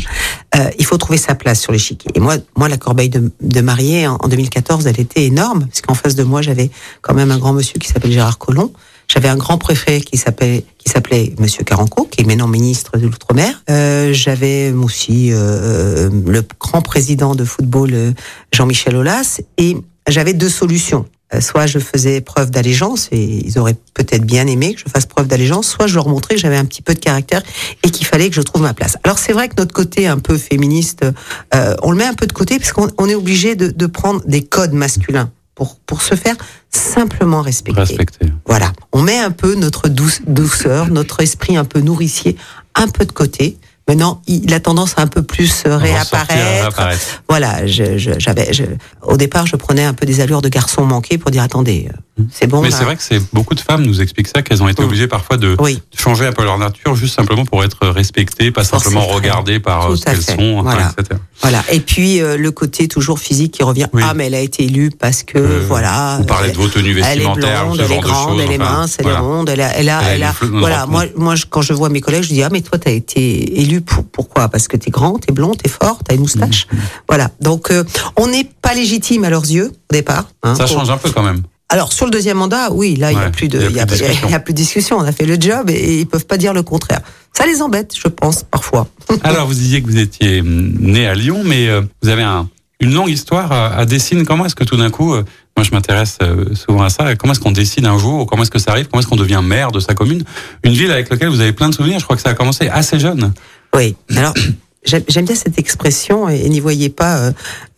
euh, 0.56 0.70
il 0.78 0.86
faut 0.86 0.98
trouver 0.98 1.18
sa 1.18 1.34
place 1.34 1.60
sur 1.60 1.72
l'échiquier. 1.72 2.12
Et 2.14 2.20
moi, 2.20 2.36
moi, 2.56 2.70
la 2.70 2.78
corbeille 2.78 3.10
de, 3.10 3.62
mariée 3.62 4.08
en, 4.08 4.18
en 4.22 4.28
2014, 4.28 4.86
elle 4.86 5.00
était 5.00 5.26
énorme, 5.26 5.66
parce 5.66 5.82
qu'en 5.82 5.96
face 5.96 6.16
de 6.16 6.24
moi, 6.24 6.44
j'avais 6.44 6.70
quand 7.02 7.16
même 7.16 7.32
un 7.32 7.40
grand 7.40 7.54
monsieur 7.54 7.80
qui 7.80 7.88
s'appelle 7.88 8.12
Gérard 8.12 8.38
Collomb. 8.38 8.72
J'avais 9.08 9.30
un 9.30 9.38
grand 9.38 9.58
préfet 9.58 10.02
qui 10.02 10.18
s'appelait 10.18 10.66
qui 10.78 10.90
s'appelait 10.90 11.34
Monsieur 11.40 11.64
Caranco, 11.64 12.06
qui 12.06 12.22
est 12.22 12.26
maintenant 12.26 12.48
ministre 12.48 12.98
de 12.98 13.08
l'outre-mer. 13.08 13.64
Euh, 13.70 14.12
J'avais 14.14 14.72
aussi 14.72 15.30
euh, 15.32 16.10
le 16.26 16.44
grand 16.60 16.82
président 16.82 17.36
de 17.36 17.46
football 17.46 17.94
euh, 17.94 18.12
Jean-Michel 18.54 18.96
Aulas, 18.96 19.42
et 19.58 19.78
j'avais 20.12 20.34
deux 20.34 20.50
solutions. 20.50 21.06
Euh, 21.34 21.42
Soit 21.42 21.66
je 21.66 21.80
faisais 21.80 22.22
preuve 22.22 22.52
d'allégeance 22.52 23.10
et 23.12 23.22
ils 23.46 23.60
auraient 23.60 23.76
peut-être 23.94 24.24
bien 24.24 24.48
aimé 24.48 24.74
que 24.76 24.80
je 24.80 24.86
fasse 24.90 25.06
preuve 25.06 25.28
d'allégeance, 25.28 25.68
soit 25.68 25.86
je 25.86 25.96
leur 25.96 26.08
montrais 26.08 26.36
que 26.36 26.42
j'avais 26.42 26.56
un 26.56 26.64
petit 26.64 26.82
peu 26.82 26.94
de 26.94 27.00
caractère 27.00 27.44
et 27.84 27.90
qu'il 27.90 28.08
fallait 28.08 28.30
que 28.30 28.36
je 28.36 28.42
trouve 28.42 28.62
ma 28.62 28.74
place. 28.74 28.98
Alors 29.04 29.20
c'est 29.20 29.34
vrai 29.34 29.50
que 29.50 29.56
notre 29.58 29.74
côté 29.74 30.08
un 30.08 30.20
peu 30.20 30.38
féministe, 30.38 31.06
euh, 31.54 31.76
on 31.84 31.92
le 31.92 31.98
met 31.98 32.06
un 32.06 32.14
peu 32.14 32.28
de 32.28 32.32
côté 32.32 32.60
parce 32.60 32.72
qu'on 32.72 32.88
on 32.98 33.10
est 33.10 33.16
obligé 33.16 33.56
de, 33.56 33.68
de 33.68 33.86
prendre 33.88 34.22
des 34.26 34.42
codes 34.44 34.72
masculins 34.74 35.30
pour 35.54 35.76
pour 35.86 36.02
se 36.02 36.16
faire 36.16 36.36
simplement 36.72 37.42
respecter. 37.42 37.82
Respecter. 37.82 38.28
Voilà, 38.46 38.72
on 38.94 39.02
met 39.02 39.18
un 39.18 39.32
peu 39.32 39.56
notre 39.56 39.90
douce, 39.90 40.22
douceur, 40.28 40.90
notre 40.90 41.22
esprit 41.22 41.58
un 41.58 41.66
peu 41.66 41.82
nourricier, 41.82 42.38
un 42.76 42.88
peu 42.88 43.06
de 43.06 43.12
côté. 43.12 43.58
Maintenant, 43.88 44.22
il 44.28 44.54
a 44.54 44.60
tendance 44.60 44.96
à 44.98 45.02
un 45.02 45.08
peu 45.08 45.24
plus 45.24 45.64
euh, 45.66 45.78
réapparaître. 45.78 47.22
Voilà, 47.30 47.66
je, 47.66 47.98
je- 47.98 48.20
j'avais, 48.20 48.52
je, 48.54 48.64
au 49.02 49.16
départ, 49.18 49.46
je 49.48 49.56
prenais 49.56 49.84
un 49.86 49.94
peu 49.94 50.06
des 50.06 50.20
allures 50.20 50.42
de 50.42 50.50
garçon 50.50 50.84
manqué 50.86 51.18
pour 51.18 51.32
dire 51.32 51.42
attendez, 51.44 51.88
euh, 52.20 52.24
c'est 52.32 52.48
bon. 52.48 52.62
Mais 52.62 52.70
là. 52.70 52.76
c'est 52.78 52.84
vrai 52.84 52.96
que 52.98 53.04
c'est 53.04 53.22
beaucoup 53.34 53.56
de 53.56 53.60
femmes 53.62 53.84
nous 53.86 54.02
expliquent 54.02 54.28
ça, 54.28 54.42
qu'elles 54.42 54.62
ont 54.62 54.68
été 54.68 54.82
Mm. 54.82 54.86
obligées 54.86 55.08
parfois 55.08 55.38
de 55.38 55.56
Oui, 55.60 55.82
changer 55.98 56.26
un 56.26 56.34
peu 56.34 56.44
leur 56.44 56.58
nature, 56.58 56.96
juste 56.96 57.16
simplement 57.16 57.46
pour 57.46 57.64
être 57.64 57.88
respectées, 57.88 58.52
pas 58.52 58.64
simplement 58.66 59.06
regardées 59.06 59.60
par 59.60 59.92
euh, 59.92 59.96
ce 59.96 60.04
qu'elles 60.04 60.18
fait. 60.22 60.36
sont, 60.36 60.62
Voilà. 60.64 60.92
etc. 60.98 61.20
voilà. 61.42 61.64
Et 61.72 61.80
puis 61.80 62.22
euh, 62.22 62.36
le 62.38 62.52
côté 62.52 62.88
toujours 62.90 63.20
physique 63.20 63.54
qui 63.54 63.64
revient. 63.64 63.88
Oui. 63.94 64.02
Ah, 64.06 64.14
mais 64.14 64.28
elle 64.28 64.36
a 64.36 64.42
été 64.42 64.64
élue 64.66 64.90
parce 64.92 65.24
que 65.24 65.38
Euh, 65.38 65.66
voilà. 65.68 66.18
Vous 66.20 66.26
parlez 66.26 66.52
de 66.52 66.58
vos 66.58 66.68
tenues 66.68 66.92
Elle 66.92 66.98
est 66.98 67.04
vestimentaires, 67.24 67.66
blonde, 67.66 67.78
ce 67.78 67.82
elle 67.84 67.92
est 67.94 67.98
de 67.98 68.02
grande, 68.02 68.30
choses. 68.38 68.42
elle 68.46 68.52
est 68.52 68.62
enfin, 68.62 68.74
mince, 68.80 68.96
elle 69.00 69.04
voilà. 69.06 69.20
est 69.20 69.22
ronde, 69.22 69.50
elle 69.50 69.62
a, 69.62 69.68
elle 69.78 69.90
a, 69.90 70.02
Elle 70.14 70.24
a 70.24 70.34
elle 70.42 70.48
voilà. 70.50 70.86
Moi, 70.88 71.06
moi, 71.16 71.36
quand 71.50 71.62
je 71.62 71.72
vois 71.74 71.88
mes 71.90 72.02
collègues, 72.02 72.24
je 72.24 72.30
dis 72.30 72.44
ah 72.44 72.50
mais 72.52 72.62
toi 72.62 72.78
t'as 72.78 72.92
été 72.92 73.62
pour 73.82 74.06
pourquoi? 74.06 74.50
Parce 74.50 74.68
que 74.68 74.78
t'es 74.78 74.92
grand, 74.92 75.18
t'es 75.20 75.32
blond, 75.34 75.54
t'es 75.54 75.70
fort, 75.70 76.00
t'as 76.06 76.16
une 76.16 76.22
moustache. 76.22 76.68
Mm. 76.72 76.78
Voilà. 77.08 77.32
Donc 77.42 77.72
euh, 77.72 77.84
on 78.16 78.28
n'est 78.28 78.44
pas 78.62 78.74
légitime 78.74 79.24
à 79.24 79.30
leurs 79.30 79.46
yeux 79.46 79.72
au 79.90 79.94
départ. 79.94 80.26
hein, 80.44 80.56
Ça 80.56 80.66
pour- 80.66 80.74
change 80.78 80.90
un 80.90 80.98
peu 80.98 81.12
quand 81.12 81.24
même. 81.24 81.42
Alors 81.70 81.92
sur 81.92 82.06
le 82.06 82.12
deuxième 82.12 82.38
mandat, 82.38 82.72
oui, 82.72 82.96
là 82.96 83.12
il 83.12 83.18
a 83.18 83.26
Ouais, 83.26 83.32
plus 83.32 83.50
de, 83.50 83.58
il 83.58 83.64
y 83.64 83.66
a 83.66 83.70
il 83.70 83.76
y 83.76 83.80
a, 83.82 83.86
plus 83.86 83.98
de 84.00 84.04
y 84.32 84.34
a 84.34 84.40
plus 84.40 84.54
de 84.54 84.58
discussion. 84.58 84.98
On 84.98 85.04
a 85.04 85.12
fait 85.12 85.26
le 85.26 85.36
job 85.40 85.70
et, 85.70 86.00
ils 86.00 86.06
peuvent 86.08 86.26
pas 86.26 86.38
dire 86.38 86.54
le 86.54 86.64
contraire. 86.64 87.02
Ça 87.38 87.46
les 87.46 87.62
embête, 87.62 87.94
je 88.02 88.08
pense 88.08 88.44
parfois. 88.44 88.88
Alors, 89.24 89.48
vous 89.48 89.54
disiez 89.54 89.82
que 89.82 89.88
vous 89.88 89.98
étiez 89.98 90.40
hum, 90.42 90.74
né 90.80 91.08
à 91.08 91.14
Lyon, 91.14 91.42
mais 91.46 91.68
euh, 91.68 91.82
vous 92.02 92.10
avez 92.10 92.24
un- 92.24 92.48
une 92.80 92.94
longue 92.94 93.10
histoire 93.10 93.52
à, 93.52 93.76
à 93.76 93.86
Dessine. 93.86 94.24
Comment 94.26 94.46
est-ce 94.46 94.56
que 94.56 94.64
tout 94.64 94.78
d'un 94.78 94.90
coup, 94.92 95.14
euh, 95.14 95.24
moi 95.58 95.64
je 95.64 95.72
m'intéresse 95.72 96.20
euh, 96.22 96.54
souvent 96.56 96.84
à 96.84 96.90
ça, 96.90 97.16
comment 97.16 97.34
est-ce 97.34 97.40
qu'on 97.40 97.52
décide 97.52 97.86
un 97.88 97.98
jour, 97.98 98.28
comment 98.28 98.44
est-ce 98.44 98.52
que 98.52 98.60
ça 98.60 98.70
arrive, 98.72 98.88
comment 98.88 99.02
est-ce 99.02 99.08
qu'on 99.10 99.16
devient 99.16 99.42
maire 99.44 99.72
de 99.72 99.80
sa 99.80 99.94
commune? 99.96 100.24
Une 100.64 100.74
ville 100.74 100.92
avec 100.92 101.10
laquelle 101.10 101.30
vous 101.30 101.42
avez 101.42 101.54
plein 101.54 101.70
de 101.70 101.74
souvenirs, 101.76 101.98
je 102.00 102.04
crois 102.06 102.16
que 102.16 102.22
ça 102.22 102.30
a 102.30 102.34
commencé 102.36 102.70
assez 102.70 103.00
jeune. 103.00 103.34
Oui. 103.76 103.96
Alors. 104.16 104.34
J'aime 104.88 105.26
bien 105.26 105.36
cette 105.36 105.60
expression 105.60 106.30
et, 106.30 106.48
n'y 106.48 106.62
voyez 106.62 106.88
pas 106.88 107.18
euh, 107.18 107.32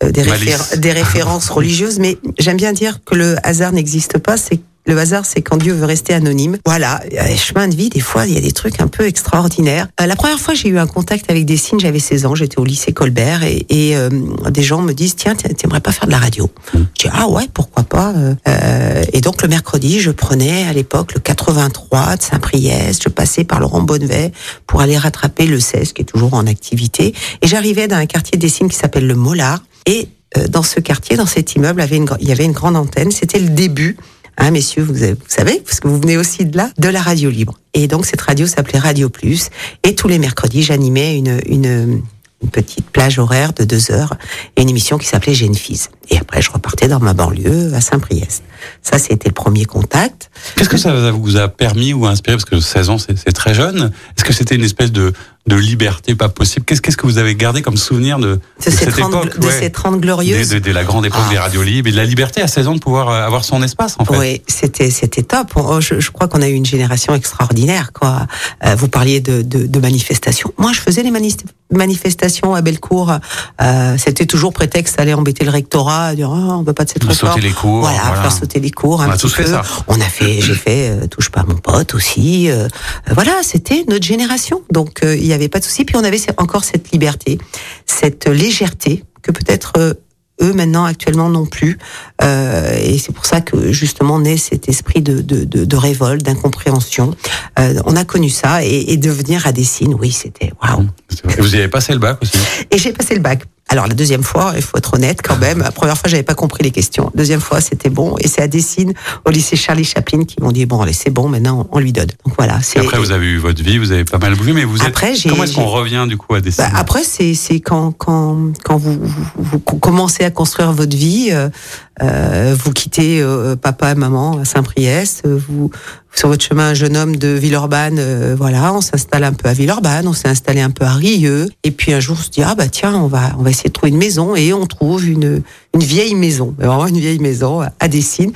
euh, 0.04 0.12
des, 0.12 0.22
des 0.76 0.92
références 0.92 1.48
religieuses, 1.50 1.98
mais 1.98 2.18
j'aime 2.38 2.56
bien 2.56 2.72
dire 2.72 3.00
que 3.04 3.16
le 3.16 3.34
hasard 3.42 3.72
n'existe 3.72 4.18
pas. 4.18 4.36
C'est 4.36 4.60
le 4.86 4.96
hasard, 4.98 5.24
c'est 5.26 5.42
quand 5.42 5.56
Dieu 5.56 5.72
veut 5.74 5.84
rester 5.84 6.14
anonyme. 6.14 6.56
Voilà, 6.66 7.00
euh, 7.12 7.36
chemin 7.36 7.68
de 7.68 7.76
vie, 7.76 7.90
des 7.90 8.00
fois, 8.00 8.26
il 8.26 8.34
y 8.34 8.36
a 8.36 8.40
des 8.40 8.52
trucs 8.52 8.80
un 8.80 8.88
peu 8.88 9.06
extraordinaires. 9.06 9.86
Euh, 10.00 10.06
la 10.06 10.16
première 10.16 10.40
fois, 10.40 10.54
j'ai 10.54 10.68
eu 10.68 10.78
un 10.78 10.86
contact 10.86 11.30
avec 11.30 11.44
des 11.44 11.56
signes, 11.56 11.78
j'avais 11.80 11.98
16 11.98 12.26
ans, 12.26 12.34
j'étais 12.34 12.58
au 12.58 12.64
lycée 12.64 12.92
Colbert, 12.92 13.42
et, 13.44 13.66
et, 13.68 13.96
euh, 13.96 14.08
des 14.50 14.62
gens 14.62 14.80
me 14.82 14.92
disent, 14.92 15.16
tiens, 15.16 15.34
t'aimerais 15.34 15.80
pas 15.80 15.92
faire 15.92 16.06
de 16.06 16.12
la 16.12 16.18
radio? 16.18 16.50
Je 16.74 16.78
dis, 16.78 17.08
ah 17.12 17.28
ouais, 17.28 17.44
pourquoi 17.52 17.82
pas. 17.84 18.12
euh, 18.16 18.34
euh, 18.48 19.04
et 19.12 19.20
donc, 19.20 19.42
le 19.42 19.48
mercredi, 19.48 20.00
je 20.00 20.10
prenais 20.10 20.64
à 20.66 20.72
l'époque 20.72 21.14
le 21.14 21.20
83 21.20 22.16
de 22.16 22.22
Saint-Priest, 22.22 23.02
je 23.04 23.08
passais 23.08 23.44
par 23.44 23.60
Laurent 23.60 23.82
Bonnevet 23.82 24.32
pour 24.66 24.80
aller 24.80 24.96
rattraper 24.98 25.46
le 25.46 25.60
16, 25.60 25.92
qui 25.92 26.02
est 26.02 26.06
toujours 26.06 26.34
en 26.34 26.46
activité, 26.46 27.14
et 27.42 27.46
j'arrivais 27.46 27.86
dans 27.86 27.96
un 27.96 28.06
quartier 28.06 28.38
des 28.38 28.48
signes 28.48 28.68
qui 28.68 28.76
s'appelle 28.76 29.06
le 29.06 29.14
Mollard, 29.14 29.62
et 29.86 30.08
euh, 30.36 30.46
dans 30.48 30.62
ce 30.62 30.80
quartier, 30.80 31.16
dans 31.16 31.26
cet 31.26 31.54
immeuble, 31.54 31.80
avait 31.80 31.96
une 31.96 32.04
gr- 32.06 32.16
il 32.20 32.28
y 32.28 32.32
avait 32.32 32.44
une 32.44 32.52
grande 32.52 32.76
antenne. 32.76 33.10
C'était 33.10 33.38
le 33.40 33.48
début, 33.48 33.96
hein, 34.38 34.50
messieurs, 34.50 34.82
vous, 34.82 34.94
vous 34.94 35.16
savez, 35.28 35.60
parce 35.64 35.80
que 35.80 35.88
vous 35.88 36.00
venez 36.00 36.16
aussi 36.16 36.44
de 36.44 36.56
là, 36.56 36.70
de 36.78 36.88
la 36.88 37.02
radio 37.02 37.30
libre. 37.30 37.58
Et 37.74 37.86
donc 37.86 38.06
cette 38.06 38.20
radio 38.20 38.46
s'appelait 38.46 38.78
Radio 38.78 39.08
Plus. 39.08 39.48
Et 39.84 39.94
tous 39.94 40.08
les 40.08 40.18
mercredis, 40.18 40.62
j'animais 40.62 41.16
une, 41.16 41.40
une, 41.46 42.02
une 42.42 42.48
petite 42.48 42.90
plage 42.90 43.18
horaire 43.18 43.52
de 43.52 43.64
deux 43.64 43.90
heures 43.90 44.16
et 44.56 44.62
une 44.62 44.68
émission 44.70 44.98
qui 44.98 45.06
s'appelait 45.06 45.34
fille. 45.54 45.80
Et 46.10 46.18
après, 46.18 46.42
je 46.42 46.50
repartais 46.50 46.88
dans 46.88 46.98
ma 47.00 47.14
banlieue 47.14 47.72
à 47.74 47.80
Saint-Priest. 47.80 48.42
Ça, 48.82 48.98
c'était 48.98 49.28
le 49.28 49.34
premier 49.34 49.64
contact. 49.64 50.30
Qu'est-ce 50.56 50.68
que 50.68 50.76
ça 50.76 51.12
vous 51.12 51.36
a 51.36 51.48
permis 51.48 51.92
ou 51.94 52.06
inspiré 52.06 52.36
Parce 52.36 52.44
que 52.44 52.58
16 52.60 52.90
ans, 52.90 52.98
c'est 52.98 53.32
très 53.32 53.54
jeune. 53.54 53.92
Est-ce 54.16 54.24
que 54.24 54.32
c'était 54.32 54.56
une 54.56 54.64
espèce 54.64 54.90
de, 54.92 55.12
de 55.46 55.56
liberté 55.56 56.14
pas 56.16 56.28
possible? 56.28 56.66
Qu'est-ce 56.66 56.82
que 56.96 57.06
vous 57.06 57.18
avez 57.18 57.34
gardé 57.36 57.62
comme 57.62 57.76
souvenir 57.76 58.18
de, 58.18 58.26
De, 58.26 58.34
de 58.34 58.40
ces, 58.58 58.70
cette 58.72 58.90
30, 58.90 59.08
époque? 59.26 59.38
de 59.38 59.46
ouais. 59.46 59.52
ces 59.60 59.70
30 59.70 59.94
Dès, 59.94 60.00
glorieuses. 60.00 60.48
dès 60.50 60.72
la 60.72 60.84
grande 60.84 61.06
époque 61.06 61.20
Ah. 61.26 61.30
des 61.30 61.38
radios 61.38 61.62
libres 61.62 61.88
et 61.88 61.92
de 61.92 61.96
la 61.96 62.04
liberté 62.04 62.42
à 62.42 62.48
16 62.48 62.66
ans 62.68 62.74
de 62.74 62.80
pouvoir 62.80 63.08
euh, 63.08 63.24
avoir 63.24 63.44
son 63.44 63.62
espace 63.62 63.94
en 63.98 64.04
fait. 64.04 64.16
Oui, 64.18 64.42
c'était 64.48 65.22
top. 65.22 65.52
Oh, 65.54 65.80
Je, 65.80 66.00
je 66.00 66.10
crois 66.10 66.26
qu'on 66.28 66.42
a 66.42 66.48
eu 66.48 66.54
une 66.54 66.66
génération 66.66 67.14
extraordinaire. 67.14 67.92
Quoi. 67.92 68.26
Euh, 68.66 68.74
vous 68.74 68.88
parliez 68.88 69.20
de, 69.20 69.42
de, 69.42 69.66
de 69.66 69.78
manifestations. 69.80 70.52
Moi, 70.58 70.72
je 70.74 70.80
faisais 70.80 71.02
les 71.02 71.10
mani- 71.12 71.36
manifestations 71.72 72.54
à 72.54 72.60
Bellecour. 72.62 73.12
Euh, 73.62 73.96
c'était 73.98 74.26
toujours 74.26 74.52
prétexte 74.52 74.98
d'aller 74.98 75.14
embêter 75.14 75.44
le 75.44 75.50
rectorat, 75.50 75.99
dire 76.14 76.28
oh, 76.30 76.34
on 76.34 76.62
veut 76.62 76.72
pas 76.72 76.84
de 76.84 76.90
cette 76.90 77.04
réforme. 77.04 77.32
sauter 77.34 77.46
les 77.46 77.52
cours. 77.52 77.80
Voilà, 77.80 77.98
faire 78.22 78.32
sauter 78.32 78.60
les 78.60 78.70
cours 78.70 79.02
un 79.02 79.08
On 79.08 79.10
a 79.10 79.14
petit 79.14 79.22
tous 79.22 79.34
peu. 79.34 79.42
fait 79.44 79.48
ça. 79.50 79.62
On 79.88 80.00
a 80.00 80.04
fait, 80.04 80.40
j'ai 80.40 80.54
fait 80.54 80.90
euh, 80.90 81.06
touche 81.06 81.30
pas 81.30 81.40
à 81.40 81.44
mon 81.44 81.56
pote 81.56 81.94
aussi. 81.94 82.50
euh, 82.50 82.66
euh, 83.08 83.14
voilà, 83.14 83.34
c'était 83.42 83.84
notre 83.88 84.06
génération. 84.06 84.62
Donc 84.70 85.00
il 85.02 85.22
n'y 85.22 85.32
avait 85.32 85.48
pas 85.48 85.58
de 85.60 85.64
souci. 85.64 85.84
Puis 85.84 85.96
on 85.96 86.04
avait 86.04 86.20
encore 86.38 86.64
cette 86.64 86.90
liberté, 86.92 87.38
cette 87.86 88.26
légèreté 88.28 89.04
que 89.22 89.32
peut-être 89.32 89.72
eux 90.42 90.54
maintenant 90.54 90.84
actuellement 90.86 91.28
non 91.28 91.44
plus. 91.44 91.76
Euh, 92.22 92.72
et 92.82 92.96
c'est 92.98 93.12
pour 93.12 93.26
ça 93.26 93.42
que 93.42 93.72
justement 93.72 94.18
naît 94.20 94.38
cet 94.38 94.68
esprit 94.70 95.02
de, 95.02 95.20
de, 95.20 95.44
de, 95.44 95.66
de 95.66 95.76
révolte, 95.76 96.22
d'incompréhension. 96.22 97.14
Euh, 97.58 97.74
on 97.84 97.94
a 97.94 98.04
connu 98.06 98.30
ça 98.30 98.64
et, 98.64 98.92
et 98.92 98.96
devenir 98.96 99.46
à 99.46 99.52
Dessine, 99.52 99.94
oui, 100.00 100.10
c'était 100.10 100.52
waouh. 100.62 100.86
Vous 101.38 101.54
y 101.54 101.58
avez 101.58 101.68
passé 101.68 101.92
le 101.92 101.98
bac 101.98 102.18
aussi? 102.22 102.38
Et 102.70 102.78
j'ai 102.78 102.92
passé 102.92 103.14
le 103.14 103.20
bac. 103.20 103.42
Alors 103.72 103.86
la 103.86 103.94
deuxième 103.94 104.24
fois, 104.24 104.52
il 104.56 104.62
faut 104.62 104.76
être 104.78 104.94
honnête 104.94 105.20
quand 105.22 105.38
même. 105.38 105.60
La 105.60 105.70
première 105.70 105.96
fois, 105.96 106.10
j'avais 106.10 106.24
pas 106.24 106.34
compris 106.34 106.64
les 106.64 106.72
questions. 106.72 107.10
Deuxième 107.14 107.40
fois, 107.40 107.60
c'était 107.60 107.88
bon. 107.88 108.16
Et 108.18 108.26
c'est 108.26 108.42
à 108.42 108.48
Dessine, 108.48 108.92
au 109.24 109.30
lycée 109.30 109.54
Charlie 109.54 109.84
Chaplin, 109.84 110.24
qui 110.24 110.36
m'ont 110.42 110.50
dit 110.50 110.66
bon, 110.66 110.80
allez, 110.80 110.92
c'est 110.92 111.10
bon, 111.10 111.28
maintenant 111.28 111.68
on 111.70 111.78
lui 111.78 111.92
donne. 111.92 112.08
Donc 112.26 112.34
voilà. 112.36 112.58
Après, 112.76 112.98
vous 112.98 113.12
avez 113.12 113.26
eu 113.26 113.38
votre 113.38 113.62
vie, 113.62 113.78
vous 113.78 113.92
avez 113.92 114.04
pas 114.04 114.18
mal 114.18 114.34
bougé, 114.34 114.52
mais 114.52 114.64
vous 114.64 114.78
êtes. 114.78 114.88
Après, 114.88 115.14
j'ai- 115.14 115.28
Comment 115.30 115.44
est-ce 115.44 115.54
qu'on 115.54 115.66
revient 115.66 116.04
du 116.08 116.16
coup 116.16 116.34
à 116.34 116.40
des 116.40 116.50
Bah, 116.58 116.68
après, 116.74 117.04
c'est 117.04 117.34
c'est 117.34 117.60
quand 117.60 117.92
quand 117.92 118.50
quand 118.64 118.76
vous, 118.76 118.98
vous, 119.00 119.24
vous 119.36 119.58
commencez 119.60 120.24
à 120.24 120.30
construire 120.30 120.72
votre 120.72 120.96
vie, 120.96 121.28
euh, 121.30 121.48
euh, 122.02 122.56
vous 122.58 122.72
quittez 122.72 123.20
euh, 123.20 123.56
papa 123.56 123.92
et 123.92 123.94
maman 123.94 124.38
à 124.38 124.44
Saint-Priest, 124.44 125.22
euh, 125.26 125.38
vous 125.48 125.70
sur 126.14 126.28
votre 126.28 126.44
chemin 126.44 126.70
un 126.70 126.74
jeune 126.74 126.96
homme 126.96 127.16
de 127.16 127.28
Villeurbanne, 127.28 127.98
euh, 127.98 128.34
voilà, 128.36 128.74
on 128.74 128.80
s'installe 128.80 129.24
un 129.24 129.32
peu 129.32 129.48
à 129.48 129.52
Villeurbanne, 129.52 130.08
on 130.08 130.12
s'est 130.12 130.28
installé 130.28 130.60
un 130.60 130.70
peu 130.70 130.84
à 130.84 130.94
Rieux, 130.94 131.48
et 131.62 131.70
puis 131.70 131.92
un 131.92 132.00
jour 132.00 132.16
on 132.18 132.22
se 132.22 132.30
dit 132.30 132.42
ah 132.42 132.54
bah 132.54 132.68
tiens 132.68 132.94
on 132.94 133.06
va 133.06 133.32
on 133.38 133.42
va 133.42 133.50
essayer 133.50 133.68
de 133.68 133.74
trouver 133.74 133.90
une 133.90 133.98
maison 133.98 134.34
et 134.34 134.52
on 134.52 134.66
trouve 134.66 135.06
une 135.06 135.42
une 135.74 135.82
vieille 135.82 136.14
maison, 136.14 136.54
vraiment 136.58 136.86
une 136.86 136.98
vieille 136.98 137.20
maison 137.20 137.60
à 137.78 137.88
Dessine 137.88 138.32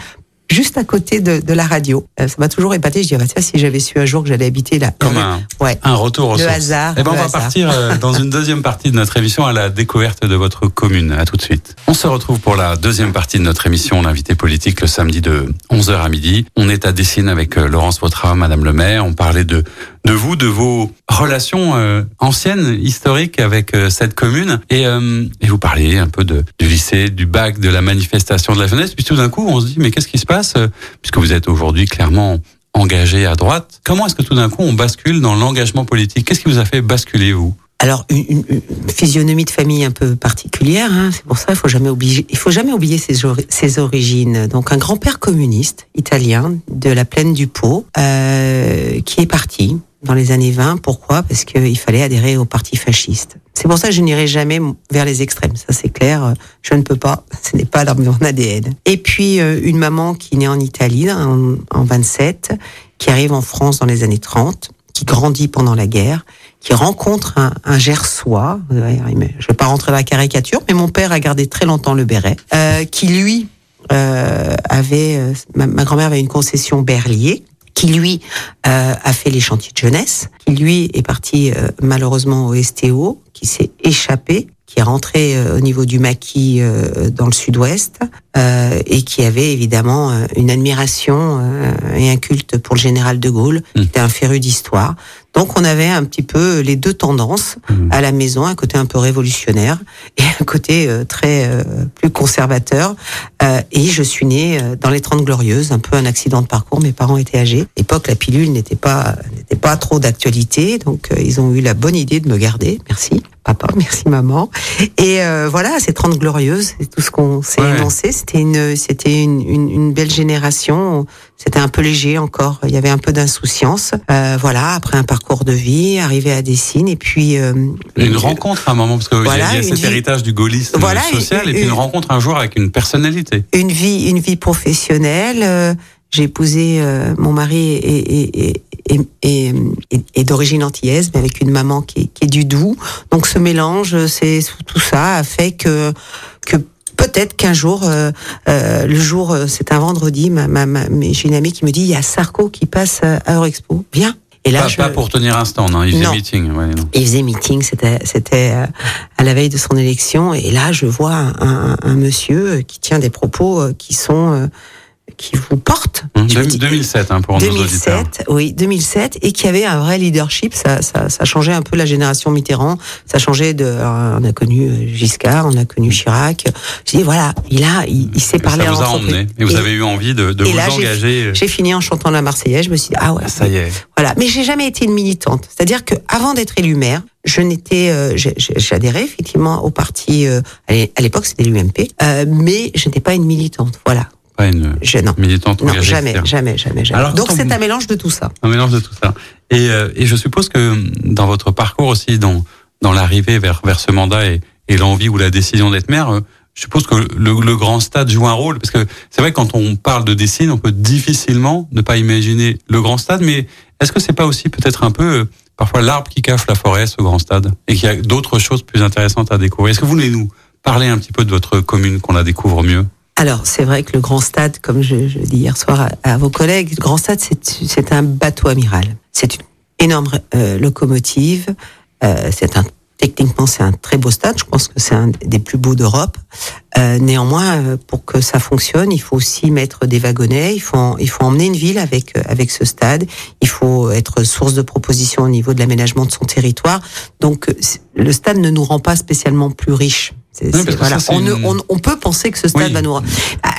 juste 0.54 0.78
à 0.78 0.84
côté 0.84 1.20
de, 1.20 1.40
de 1.40 1.52
la 1.52 1.66
radio. 1.66 2.06
Euh, 2.20 2.28
ça 2.28 2.36
m'a 2.38 2.48
toujours 2.48 2.74
épaté. 2.74 3.02
Je 3.02 3.08
dis, 3.08 3.16
bah, 3.16 3.24
si 3.38 3.58
j'avais 3.58 3.80
su 3.80 3.98
un 3.98 4.06
jour 4.06 4.22
que 4.22 4.28
j'allais 4.28 4.46
habiter 4.46 4.78
là. 4.78 4.92
Comme 4.98 5.18
un, 5.18 5.40
ouais. 5.60 5.78
un 5.82 5.96
retour 5.96 6.30
au 6.30 6.36
Le 6.36 6.48
hasard. 6.48 6.94
Eh 6.96 7.02
ben, 7.02 7.10
on 7.10 7.14
va 7.14 7.24
hasard. 7.24 7.42
partir 7.42 7.70
euh, 7.70 7.96
dans 8.00 8.12
une 8.14 8.30
deuxième 8.30 8.62
partie 8.62 8.90
de 8.90 8.96
notre 8.96 9.16
émission 9.16 9.44
à 9.44 9.52
la 9.52 9.68
découverte 9.68 10.24
de 10.24 10.34
votre 10.34 10.68
commune. 10.68 11.12
À 11.12 11.24
tout 11.26 11.36
de 11.36 11.42
suite. 11.42 11.74
On 11.88 11.94
se 11.94 12.06
retrouve 12.06 12.38
pour 12.38 12.56
la 12.56 12.76
deuxième 12.76 13.12
partie 13.12 13.38
de 13.38 13.42
notre 13.42 13.66
émission, 13.66 14.00
l'invité 14.00 14.34
politique, 14.36 14.80
le 14.80 14.86
samedi 14.86 15.20
de 15.20 15.52
11h 15.70 16.00
à 16.00 16.08
midi. 16.08 16.46
On 16.56 16.68
est 16.68 16.86
à 16.86 16.92
Dessine 16.92 17.28
avec 17.28 17.58
euh, 17.58 17.66
Laurence 17.66 18.00
Vautrin, 18.00 18.36
Madame 18.36 18.64
le 18.64 18.72
maire. 18.72 19.04
On 19.04 19.12
parlait 19.12 19.44
de, 19.44 19.64
de 20.04 20.12
vous, 20.12 20.36
de 20.36 20.46
vos 20.46 20.90
relations 21.08 21.74
anciennes, 22.18 22.78
historiques 22.80 23.40
avec 23.40 23.72
cette 23.90 24.14
commune. 24.14 24.60
Et, 24.70 24.82
et 24.82 25.46
vous 25.46 25.58
parliez 25.58 25.98
un 25.98 26.08
peu 26.08 26.24
de, 26.24 26.44
du 26.58 26.66
lycée, 26.66 27.08
du 27.10 27.26
bac, 27.26 27.58
de 27.58 27.68
la 27.68 27.80
manifestation 27.82 28.54
de 28.54 28.60
la 28.60 28.66
jeunesse. 28.66 28.94
Puis 28.94 29.04
tout 29.04 29.16
d'un 29.16 29.28
coup, 29.28 29.46
on 29.48 29.60
se 29.60 29.66
dit, 29.66 29.74
mais 29.78 29.90
qu'est-ce 29.90 30.08
qui 30.08 30.18
se 30.18 30.26
passe? 30.26 30.43
Euh, 30.56 30.68
Puisque 31.02 31.18
vous 31.18 31.32
êtes 31.32 31.48
aujourd'hui 31.48 31.86
clairement 31.86 32.38
engagé 32.72 33.24
à 33.26 33.34
droite. 33.36 33.80
Comment 33.84 34.06
est-ce 34.06 34.14
que 34.14 34.22
tout 34.22 34.34
d'un 34.34 34.48
coup 34.48 34.62
on 34.62 34.72
bascule 34.72 35.20
dans 35.20 35.34
l'engagement 35.34 35.84
politique? 35.84 36.26
Qu'est-ce 36.26 36.40
qui 36.40 36.48
vous 36.48 36.58
a 36.58 36.64
fait 36.64 36.80
basculer 36.82 37.32
vous? 37.32 37.54
Alors 37.80 38.06
une, 38.08 38.44
physionomie 38.88 39.44
de 39.44 39.50
famille 39.50 39.84
un 39.84 39.90
peu 39.90 40.16
particulière. 40.16 40.90
hein, 40.92 41.10
c'est 41.12 41.24
pour 41.24 41.38
ça 41.38 41.46
il 41.50 41.56
faut 41.56 41.68
jamais 41.68 41.90
oublier. 41.90 42.24
Il 42.30 42.38
faut 42.38 42.50
jamais 42.50 42.72
oublier 42.72 42.98
ses, 42.98 43.24
ori- 43.24 43.46
ses 43.48 43.78
origines. 43.78 44.46
Donc 44.46 44.72
un 44.72 44.76
grand-père 44.76 45.18
communiste 45.18 45.86
italien 45.94 46.54
de 46.70 46.90
la 46.90 47.04
plaine 47.04 47.34
du 47.34 47.46
Pô 47.46 47.84
euh, 47.98 49.00
qui 49.02 49.20
est 49.20 49.26
parti 49.26 49.76
dans 50.04 50.14
les 50.14 50.32
années 50.32 50.50
20. 50.50 50.78
Pourquoi? 50.78 51.22
Parce 51.22 51.44
qu'il 51.44 51.78
fallait 51.78 52.02
adhérer 52.02 52.36
au 52.36 52.44
parti 52.44 52.76
fasciste. 52.76 53.36
C'est 53.54 53.68
pour 53.68 53.78
ça 53.78 53.88
que 53.88 53.94
je 53.94 54.00
n'irai 54.00 54.26
jamais 54.26 54.60
vers 54.90 55.04
les 55.04 55.22
extrêmes. 55.22 55.56
Ça 55.56 55.72
c'est 55.72 55.90
clair. 55.90 56.34
Je 56.62 56.74
ne 56.74 56.82
peux 56.82 56.96
pas. 56.96 57.24
Ce 57.42 57.56
n'est 57.56 57.64
pas 57.64 57.84
dans 57.84 57.94
mon 57.96 58.16
ADN. 58.20 58.74
Et 58.84 58.96
puis 58.96 59.40
euh, 59.40 59.60
une 59.62 59.78
maman 59.78 60.14
qui 60.14 60.36
naît 60.36 60.48
en 60.48 60.60
Italie 60.60 61.10
en, 61.10 61.56
en 61.70 61.84
27, 61.84 62.52
qui 62.98 63.10
arrive 63.10 63.32
en 63.32 63.42
France 63.42 63.78
dans 63.78 63.86
les 63.86 64.02
années 64.02 64.18
30, 64.18 64.70
qui 64.92 65.04
grandit 65.04 65.48
pendant 65.48 65.74
la 65.74 65.86
guerre 65.86 66.24
qui 66.64 66.72
rencontre 66.72 67.34
un, 67.36 67.52
un 67.64 67.78
Gersois. 67.78 68.58
Mais 68.70 69.34
Je 69.38 69.46
vais 69.46 69.54
pas 69.54 69.66
rentrer 69.66 69.92
dans 69.92 69.98
la 69.98 70.02
caricature, 70.02 70.62
mais 70.66 70.74
mon 70.74 70.88
père 70.88 71.12
a 71.12 71.20
gardé 71.20 71.46
très 71.46 71.66
longtemps 71.66 71.92
le 71.92 72.04
béret, 72.04 72.36
euh, 72.54 72.84
qui 72.84 73.06
lui 73.08 73.48
euh, 73.92 74.56
avait, 74.68 75.16
euh, 75.18 75.34
ma, 75.54 75.66
ma 75.66 75.84
grand-mère 75.84 76.06
avait 76.06 76.20
une 76.20 76.28
concession 76.28 76.80
Berlier, 76.80 77.44
qui 77.74 77.88
lui 77.88 78.20
euh, 78.66 78.94
a 79.02 79.12
fait 79.12 79.30
les 79.30 79.40
chantiers 79.40 79.72
de 79.72 79.78
jeunesse, 79.78 80.28
qui 80.46 80.54
lui 80.54 80.90
est 80.94 81.06
parti 81.06 81.50
euh, 81.50 81.68
malheureusement 81.82 82.46
au 82.46 82.54
STO, 82.62 83.20
qui 83.32 83.46
s'est 83.46 83.70
échappé, 83.82 84.46
qui 84.66 84.80
est 84.80 84.82
rentré 84.82 85.36
euh, 85.36 85.56
au 85.56 85.60
niveau 85.60 85.84
du 85.84 85.98
maquis 85.98 86.58
euh, 86.60 87.10
dans 87.10 87.26
le 87.26 87.32
sud-ouest 87.32 87.98
euh, 88.36 88.80
et 88.86 89.02
qui 89.02 89.22
avait 89.24 89.52
évidemment 89.52 90.10
euh, 90.10 90.26
une 90.36 90.50
admiration 90.50 91.40
euh, 91.40 91.94
et 91.96 92.10
un 92.10 92.16
culte 92.16 92.58
pour 92.58 92.74
le 92.74 92.80
général 92.80 93.20
de 93.20 93.30
Gaulle, 93.30 93.62
qui 93.74 93.82
était 93.82 94.00
un 94.00 94.08
féru 94.08 94.40
d'histoire. 94.40 94.94
Donc 95.34 95.58
on 95.58 95.64
avait 95.64 95.88
un 95.88 96.04
petit 96.04 96.22
peu 96.22 96.60
les 96.60 96.76
deux 96.76 96.94
tendances 96.94 97.56
Mhm. 97.70 97.88
à 97.92 98.00
la 98.00 98.12
maison, 98.12 98.44
un 98.46 98.54
côté 98.54 98.78
un 98.78 98.86
peu 98.86 98.98
révolutionnaire 98.98 99.78
et 100.18 100.22
un 100.40 100.44
côté 100.44 100.86
euh, 100.88 101.04
très 101.04 101.44
euh, 101.46 101.62
plus 101.94 102.10
conservateur. 102.10 102.94
Euh, 103.42 103.60
et 103.72 103.86
je 103.86 104.02
suis 104.02 104.26
née 104.26 104.58
euh, 104.62 104.76
dans 104.76 104.90
les 104.90 105.00
30 105.00 105.24
glorieuses, 105.24 105.72
un 105.72 105.78
peu 105.78 105.96
un 105.96 106.06
accident 106.06 106.40
de 106.42 106.46
parcours. 106.46 106.80
Mes 106.80 106.92
parents 106.92 107.16
étaient 107.16 107.38
âgés. 107.38 107.62
À 107.62 107.66
l'époque, 107.78 108.06
la 108.08 108.14
pilule 108.14 108.52
n'était 108.52 108.76
pas 108.76 109.16
n'était 109.36 109.56
pas 109.56 109.76
trop 109.76 109.98
d'actualité, 109.98 110.78
donc 110.78 111.08
euh, 111.12 111.20
ils 111.20 111.40
ont 111.40 111.52
eu 111.52 111.60
la 111.60 111.74
bonne 111.74 111.96
idée 111.96 112.20
de 112.20 112.28
me 112.28 112.36
garder. 112.36 112.78
Merci 112.88 113.22
papa, 113.42 113.68
merci 113.76 114.08
maman. 114.08 114.50
Et 114.98 115.22
euh, 115.22 115.48
voilà, 115.50 115.78
ces 115.80 115.92
30 115.92 116.18
glorieuses, 116.18 116.72
c'est 116.78 116.88
tout 116.88 117.00
ce 117.02 117.10
qu'on 117.10 117.42
s'est 117.42 117.60
Ouais. 117.60 117.76
énoncé. 117.78 118.12
C'était 118.12 118.38
une 118.40 118.76
c'était 118.76 119.22
une, 119.22 119.40
une, 119.40 119.68
une 119.70 119.92
belle 119.92 120.10
génération. 120.10 121.06
C'était 121.36 121.58
un 121.58 121.68
peu 121.68 121.82
léger 121.82 122.16
encore. 122.16 122.60
Il 122.64 122.70
y 122.70 122.76
avait 122.76 122.88
un 122.88 122.96
peu 122.98 123.12
d'insouciance. 123.12 123.90
Euh, 124.10 124.38
voilà, 124.40 124.74
après 124.74 124.96
un 124.96 125.02
parcours 125.02 125.44
de 125.44 125.52
vie, 125.52 125.98
arrivé 125.98 126.32
à 126.32 126.40
Dessine 126.42 126.88
et 126.88 126.96
puis 126.96 127.36
euh, 127.36 127.52
Une 127.96 128.16
rencontre 128.16 128.62
à 128.68 128.72
un 128.72 128.74
moment, 128.74 128.96
parce 128.96 129.08
qu'il 129.08 129.18
Voilà, 129.18 129.50
il 129.52 129.56
y 129.56 129.58
a 129.58 129.62
cet 129.62 129.74
vie- 129.78 129.84
héritage 129.86 130.22
du 130.22 130.32
gaullisme 130.32 130.78
Voilà, 130.78 131.02
social, 131.02 131.42
une- 131.44 131.50
et 131.50 131.52
puis 131.52 131.62
une 131.62 131.68
une- 131.68 131.74
rencontre 131.74 132.10
un 132.12 132.20
jour 132.20 132.36
avec 132.36 132.56
une 132.56 132.70
personnalité. 132.70 133.44
une 133.52 133.70
vie 133.70 134.08
une 134.08 134.20
vie 134.20 134.36
professionnelle 134.36 135.40
euh, 135.42 135.74
j'ai 136.10 136.22
épousé 136.24 136.78
euh, 136.80 137.14
mon 137.18 137.32
mari 137.32 137.74
est- 137.82 138.64
est 140.14 140.24
d'origine 140.24 140.62
antillaise 140.62 141.10
mais 141.12 141.20
avec 141.20 141.40
une 141.40 141.50
maman 141.50 141.82
qui 141.82 142.02
est, 142.02 142.06
qui 142.14 142.24
est 142.24 142.28
du 142.28 142.44
Doubs 142.44 142.76
donc 143.10 143.26
ce 143.26 143.38
mélange 143.38 144.06
c'est 144.06 144.40
tout 144.66 144.78
ça 144.80 145.16
a 145.16 145.22
fait 145.24 145.52
que 145.52 145.92
que 146.46 146.56
peut-être 146.96 147.36
qu'un 147.36 147.52
jour 147.52 147.82
euh, 147.84 148.10
euh, 148.48 148.86
le 148.86 148.94
jour 148.94 149.32
euh, 149.32 149.46
c'est 149.46 149.72
un 149.72 149.78
vendredi 149.78 150.30
ma, 150.30 150.48
ma, 150.48 150.66
ma- 150.66 150.86
j'ai 151.12 151.28
une 151.28 151.34
amie 151.34 151.52
qui 151.52 151.64
me 151.64 151.70
dit 151.70 151.82
il 151.82 151.86
y 151.88 151.94
a 151.94 152.02
Sarko 152.02 152.48
qui 152.48 152.66
passe 152.66 153.00
à 153.02 153.34
Eurexpo 153.36 153.84
viens 153.92 154.14
et 154.46 154.50
là 154.50 154.60
Pas, 154.62 154.68
je 154.68 154.76
pas 154.76 154.90
pour 154.90 155.08
tenir 155.08 155.38
un 155.38 155.46
stand, 155.46 155.74
hein, 155.74 155.86
il 155.86 155.92
faisait 155.92 156.04
Non. 156.04 156.12
meeting. 156.12 156.50
Ouais, 156.52 156.66
non. 156.66 156.84
il 156.92 157.02
faisait 157.06 157.22
meeting, 157.22 157.62
c'était 157.62 157.98
c'était 158.04 158.50
euh, 158.54 158.66
à 159.16 159.24
la 159.24 159.32
veille 159.32 159.48
de 159.48 159.56
son 159.56 159.74
élection, 159.74 160.34
et 160.34 160.50
là 160.50 160.70
je 160.70 160.84
vois 160.84 161.14
un, 161.14 161.32
un- 161.40 161.76
un 161.82 161.94
monsieur 161.94 162.60
qui 162.60 162.78
tient 162.78 162.98
des 162.98 163.08
propos 163.08 163.60
euh, 163.62 163.72
qui 163.78 163.94
sont 163.94 164.32
euh, 164.34 164.46
qui 165.16 165.36
vous 165.36 165.56
dis, 166.46 166.58
2007 166.58 167.10
hein, 167.10 167.20
pour 167.20 167.38
nos 167.38 167.46
auditeurs. 167.46 168.02
2007, 168.02 168.24
oui, 168.28 168.52
2007, 168.52 169.18
et 169.22 169.32
qui 169.32 169.46
avait 169.46 169.64
un 169.64 169.78
vrai 169.78 169.98
leadership. 169.98 170.54
Ça, 170.54 170.82
ça, 170.82 171.08
ça 171.08 171.24
changeait 171.24 171.52
un 171.52 171.62
peu 171.62 171.76
la 171.76 171.86
génération 171.86 172.30
Mitterrand. 172.30 172.78
Ça 173.06 173.18
changeait 173.18 173.54
de. 173.54 173.64
alors, 173.64 174.18
on 174.20 174.24
a 174.24 174.32
connu 174.32 174.68
euh, 174.68 174.86
Giscard, 174.88 175.46
on 175.46 175.56
a 175.56 175.64
connu 175.64 175.90
Chirac. 175.90 176.44
Je 176.86 176.96
dis 176.96 177.02
voilà, 177.02 177.34
il 177.50 177.62
a, 177.64 177.84
il, 177.86 178.10
il 178.14 178.20
sait 178.20 178.38
Et 178.38 178.40
parler 178.40 178.64
ça 178.64 178.72
vous 178.72 178.82
a 178.82 178.88
emmené, 178.88 179.26
et 179.38 179.44
vous 179.44 179.56
avez 179.56 179.72
eu 179.72 179.82
envie 179.82 180.14
de, 180.14 180.32
de 180.32 180.44
vous 180.44 180.56
là, 180.56 180.68
engager. 180.72 181.30
J'ai 181.34 181.48
fini 181.48 181.74
en 181.74 181.80
chantant 181.80 182.10
la 182.10 182.22
Marseillaise. 182.22 182.64
Je 182.64 182.70
me 182.70 182.76
suis 182.76 182.90
dit 182.90 182.96
ah 182.98 183.12
ouais, 183.12 183.22
Ah, 183.24 183.28
ça 183.28 183.46
y 183.46 183.56
est. 183.56 183.70
voilà, 183.96 184.14
mais 184.18 184.26
j'ai 184.26 184.42
jamais 184.44 184.66
été 184.66 184.84
une 184.84 184.92
militante. 184.94 185.48
C'est-à-dire 185.54 185.84
que 185.84 185.94
avant 186.08 186.34
d'être 186.34 186.54
élue 186.56 186.74
maire, 186.76 187.02
je 187.24 187.40
n'étais, 187.40 187.90
euh, 187.90 188.16
j'adhérais 188.16 189.04
effectivement 189.04 189.64
au 189.64 189.70
parti. 189.70 190.26
euh, 190.26 190.40
à 190.68 191.00
l'époque, 191.00 191.24
c'était 191.26 191.44
l'UMP, 191.44 191.88
euh, 192.02 192.24
mais 192.28 192.70
je 192.74 192.88
n'étais 192.88 193.00
pas 193.00 193.14
une 193.14 193.24
militante. 193.24 193.80
Voilà, 193.86 194.08
Pas 194.36 194.46
une 194.46 194.76
je 194.82 194.98
non, 194.98 195.14
militante 195.16 195.62
non, 195.62 195.72
jamais, 195.80 196.14
jamais, 196.24 196.58
jamais, 196.58 196.84
jamais. 196.84 196.98
Alors, 197.00 197.14
Donc 197.14 197.28
c'est 197.30 197.50
un 197.50 197.58
mélange 197.58 197.86
de 197.86 197.94
tout 197.94 198.10
ça. 198.10 198.30
Un 198.42 198.48
mélange 198.48 198.72
de 198.72 198.80
tout 198.80 198.94
ça. 199.00 199.14
Et, 199.50 199.70
euh, 199.70 199.90
et 199.94 200.06
je 200.06 200.16
suppose 200.16 200.48
que 200.48 200.74
dans 201.04 201.26
votre 201.26 201.52
parcours 201.52 201.86
aussi, 201.86 202.18
dans, 202.18 202.44
dans 202.82 202.92
l'arrivée 202.92 203.38
vers, 203.38 203.60
vers 203.64 203.78
ce 203.78 203.92
mandat 203.92 204.26
et, 204.26 204.40
et 204.68 204.76
l'envie 204.76 205.08
ou 205.08 205.18
la 205.18 205.30
décision 205.30 205.70
d'être 205.70 205.88
maire, 205.88 206.10
euh, 206.10 206.20
je 206.54 206.62
suppose 206.62 206.86
que 206.86 206.94
le, 206.94 207.40
le 207.40 207.56
grand 207.56 207.80
stade 207.80 208.08
joue 208.10 208.26
un 208.26 208.32
rôle. 208.32 208.58
Parce 208.58 208.70
que 208.70 208.84
c'est 209.10 209.20
vrai 209.20 209.30
que 209.30 209.36
quand 209.36 209.54
on 209.54 209.76
parle 209.76 210.04
de 210.04 210.14
Dessine, 210.14 210.50
on 210.50 210.58
peut 210.58 210.72
difficilement 210.72 211.68
ne 211.72 211.80
pas 211.80 211.96
imaginer 211.96 212.58
le 212.68 212.80
grand 212.80 212.98
stade. 212.98 213.22
Mais 213.22 213.46
est-ce 213.80 213.92
que 213.92 214.00
c'est 214.00 214.12
pas 214.12 214.26
aussi 214.26 214.48
peut-être 214.48 214.84
un 214.84 214.90
peu 214.90 215.20
euh, 215.20 215.24
parfois 215.56 215.82
l'arbre 215.82 216.08
qui 216.08 216.22
cache 216.22 216.46
la 216.48 216.54
forêt, 216.54 216.86
ce 216.86 216.96
grand 216.98 217.18
stade 217.18 217.52
Et 217.68 217.74
qu'il 217.74 217.84
y 217.84 217.92
a 217.92 217.96
d'autres 217.96 218.38
choses 218.38 218.62
plus 218.62 218.82
intéressantes 218.82 219.32
à 219.32 219.38
découvrir? 219.38 219.72
Est-ce 219.72 219.80
que 219.80 219.84
vous 219.84 219.92
voulez 219.92 220.10
nous 220.10 220.28
parler 220.62 220.86
un 220.86 220.98
petit 220.98 221.12
peu 221.12 221.24
de 221.24 221.30
votre 221.30 221.60
commune, 221.60 222.00
qu'on 222.00 222.14
la 222.14 222.24
découvre 222.24 222.62
mieux? 222.62 222.86
Alors, 223.16 223.46
c'est 223.46 223.64
vrai 223.64 223.84
que 223.84 223.92
le 223.92 224.00
Grand 224.00 224.20
Stade, 224.20 224.58
comme 224.58 224.82
je, 224.82 225.08
je 225.08 225.18
dis 225.20 225.36
hier 225.36 225.56
soir 225.56 225.88
à, 226.02 226.12
à 226.12 226.18
vos 226.18 226.30
collègues, 226.30 226.70
le 226.70 226.80
Grand 226.80 226.96
Stade, 226.96 227.20
c'est 227.20 227.92
un 227.92 228.02
bateau 228.02 228.48
amiral. 228.48 228.96
C'est 229.12 229.36
une 229.36 229.42
énorme 229.78 230.08
euh, 230.34 230.58
locomotive. 230.58 231.54
Euh, 232.02 232.30
c'est 232.32 232.56
un 232.56 232.64
techniquement, 232.98 233.46
c'est 233.46 233.62
un 233.62 233.72
très 233.72 233.98
beau 233.98 234.10
stade. 234.10 234.38
Je 234.38 234.44
pense 234.44 234.68
que 234.68 234.74
c'est 234.76 234.94
un 234.94 235.08
des 235.08 235.38
plus 235.38 235.58
beaux 235.58 235.74
d'Europe. 235.74 236.16
Euh, 236.78 236.98
néanmoins, 236.98 237.56
euh, 237.56 237.76
pour 237.76 238.04
que 238.04 238.20
ça 238.20 238.38
fonctionne, 238.38 238.92
il 238.92 239.00
faut 239.00 239.16
aussi 239.16 239.50
mettre 239.50 239.86
des 239.86 239.98
wagonnets. 239.98 240.54
Il 240.54 240.60
faut 240.60 240.96
il 240.98 241.08
faut 241.08 241.24
emmener 241.24 241.46
une 241.46 241.56
ville 241.56 241.78
avec 241.78 242.16
euh, 242.16 242.22
avec 242.26 242.50
ce 242.50 242.64
stade. 242.64 243.04
Il 243.40 243.48
faut 243.48 243.90
être 243.90 244.22
source 244.24 244.54
de 244.54 244.62
proposition 244.62 245.22
au 245.22 245.28
niveau 245.28 245.54
de 245.54 245.58
l'aménagement 245.58 246.06
de 246.06 246.12
son 246.12 246.24
territoire. 246.24 246.80
Donc, 247.20 247.48
euh, 247.48 247.54
le 247.94 248.12
stade 248.12 248.38
ne 248.38 248.50
nous 248.50 248.64
rend 248.64 248.80
pas 248.80 248.96
spécialement 248.96 249.50
plus 249.50 249.72
riches. 249.72 250.14
Oui, 250.42 250.50
voilà. 250.78 250.98
ça, 250.98 251.12
on, 251.12 251.20
ne- 251.20 251.34
une- 251.34 251.44
on, 251.46 251.56
on 251.68 251.78
peut 251.78 251.96
penser 251.96 252.30
que 252.30 252.38
ce 252.38 252.48
stade 252.48 252.68
Oui. 252.68 252.72
va 252.72 252.82
nous. 252.82 252.94
À, 252.96 253.02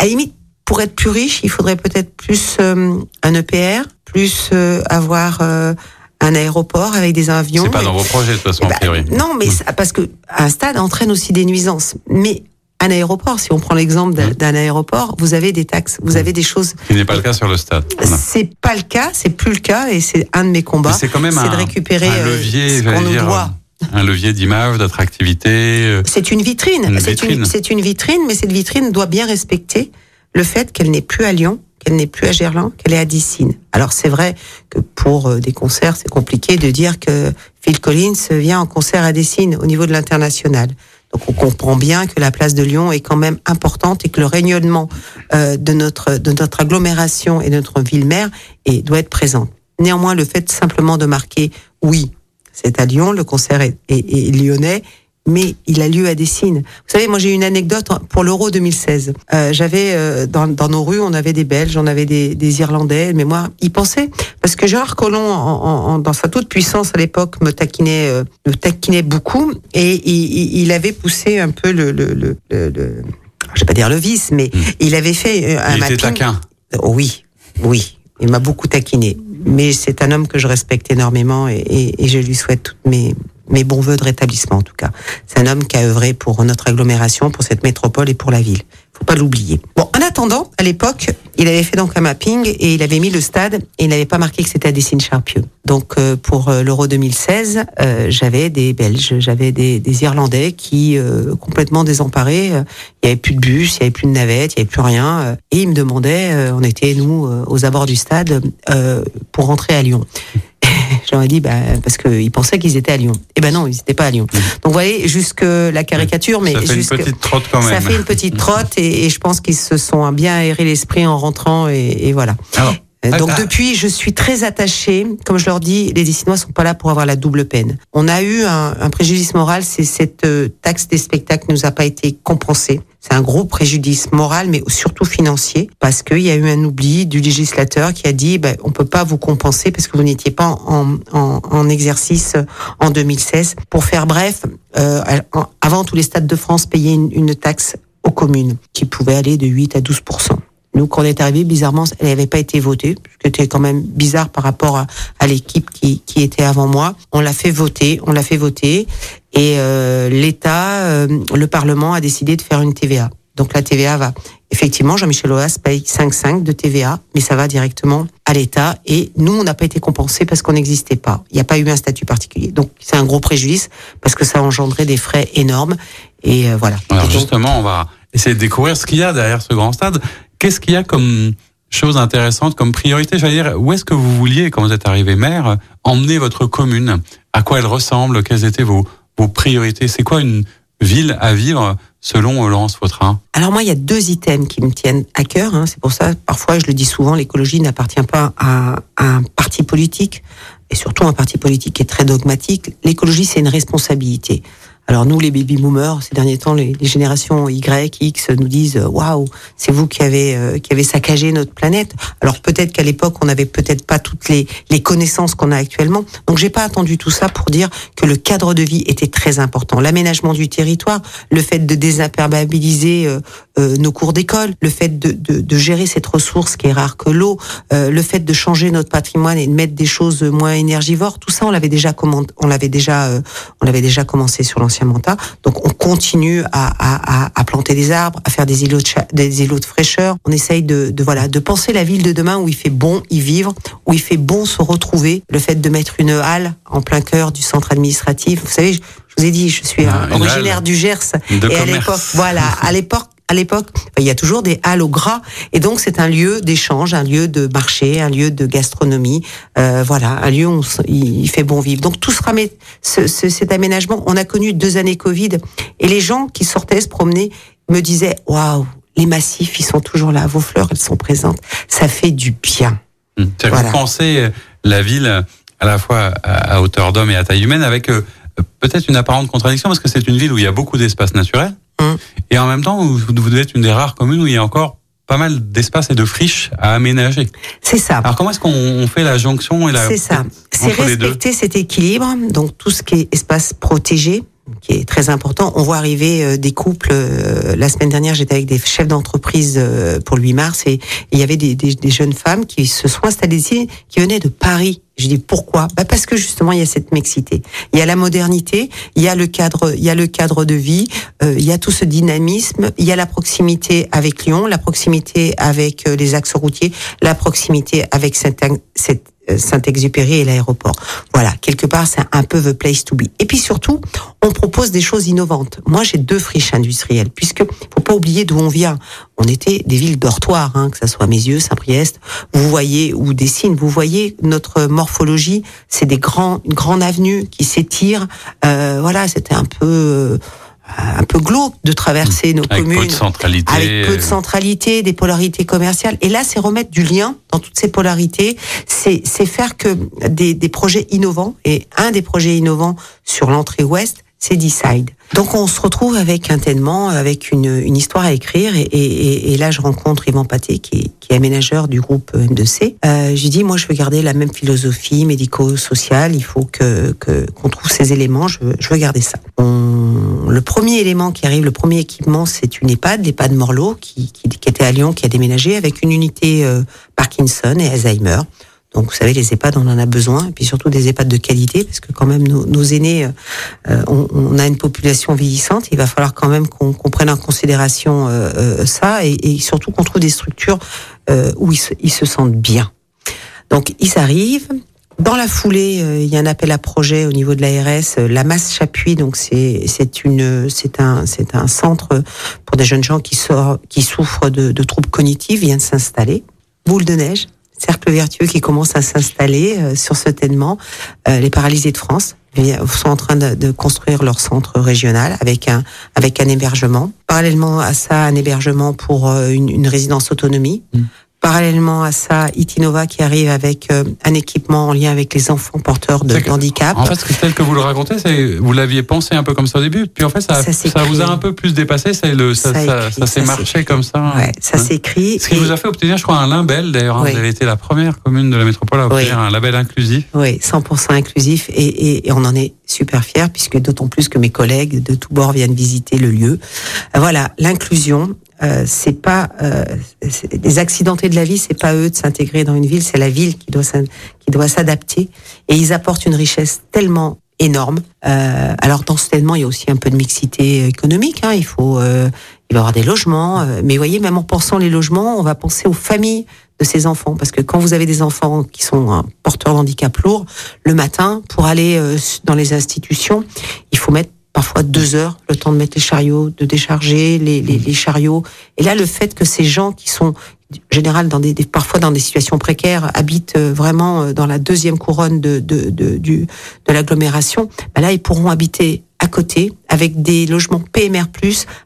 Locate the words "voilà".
122.14-122.36, 176.56-176.78, 241.04-241.28, 252.14-252.44, 259.86-260.20, 273.48-273.70, 321.14-321.34, 338.82-339.08, 447.00-447.32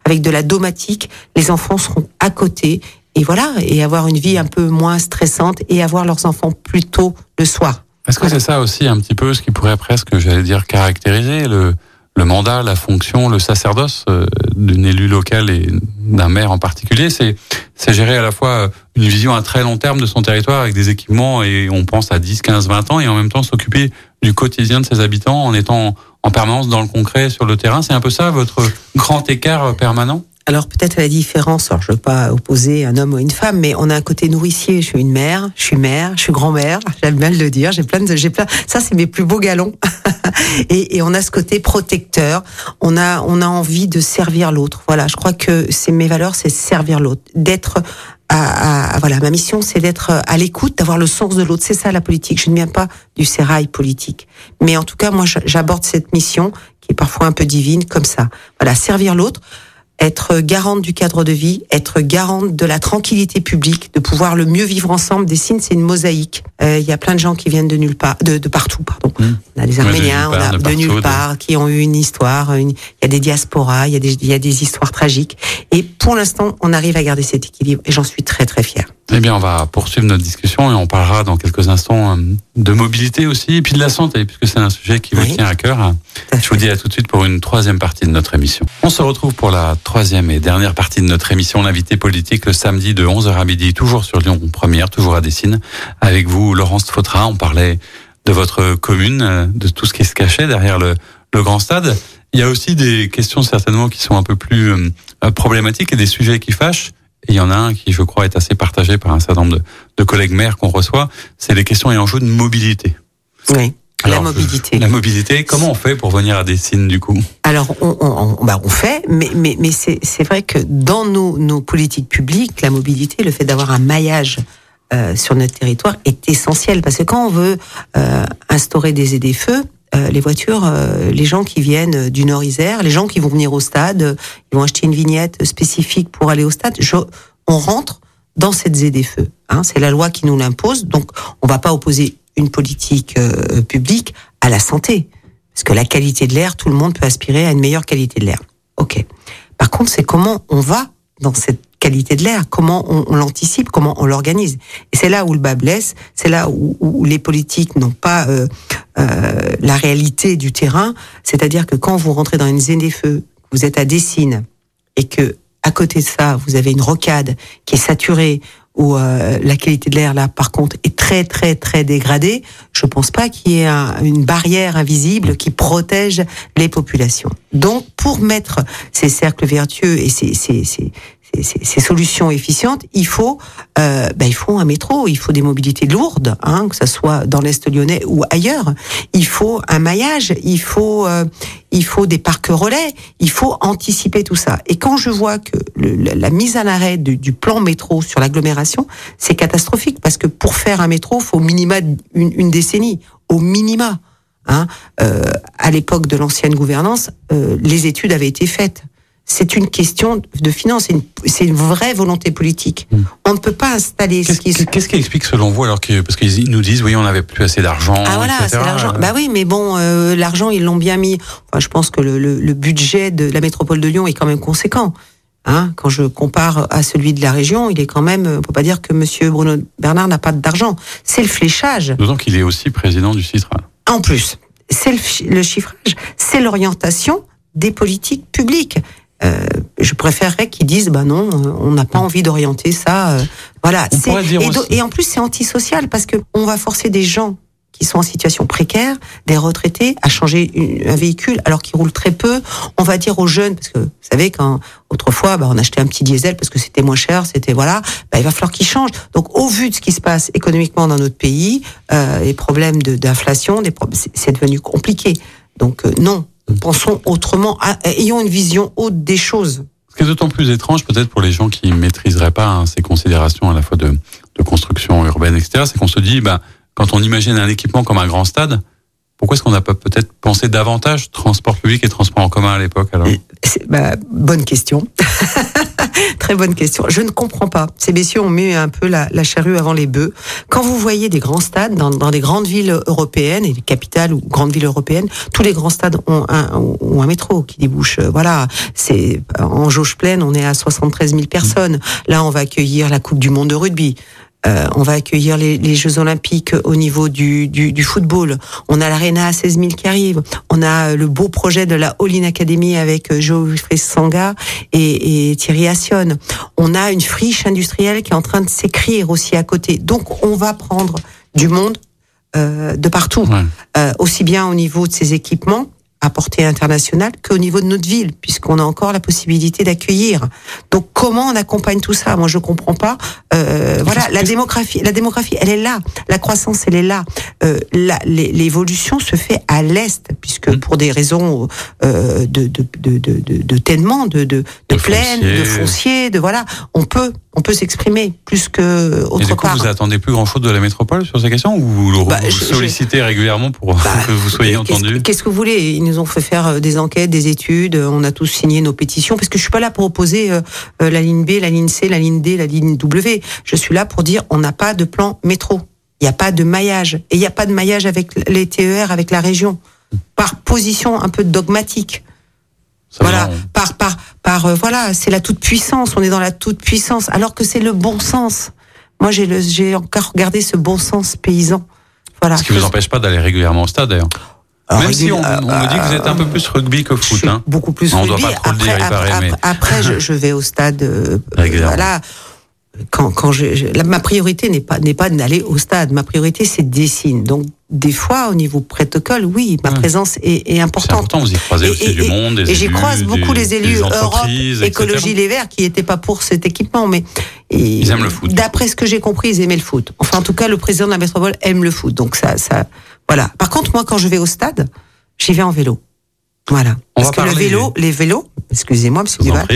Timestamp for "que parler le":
417.11-417.37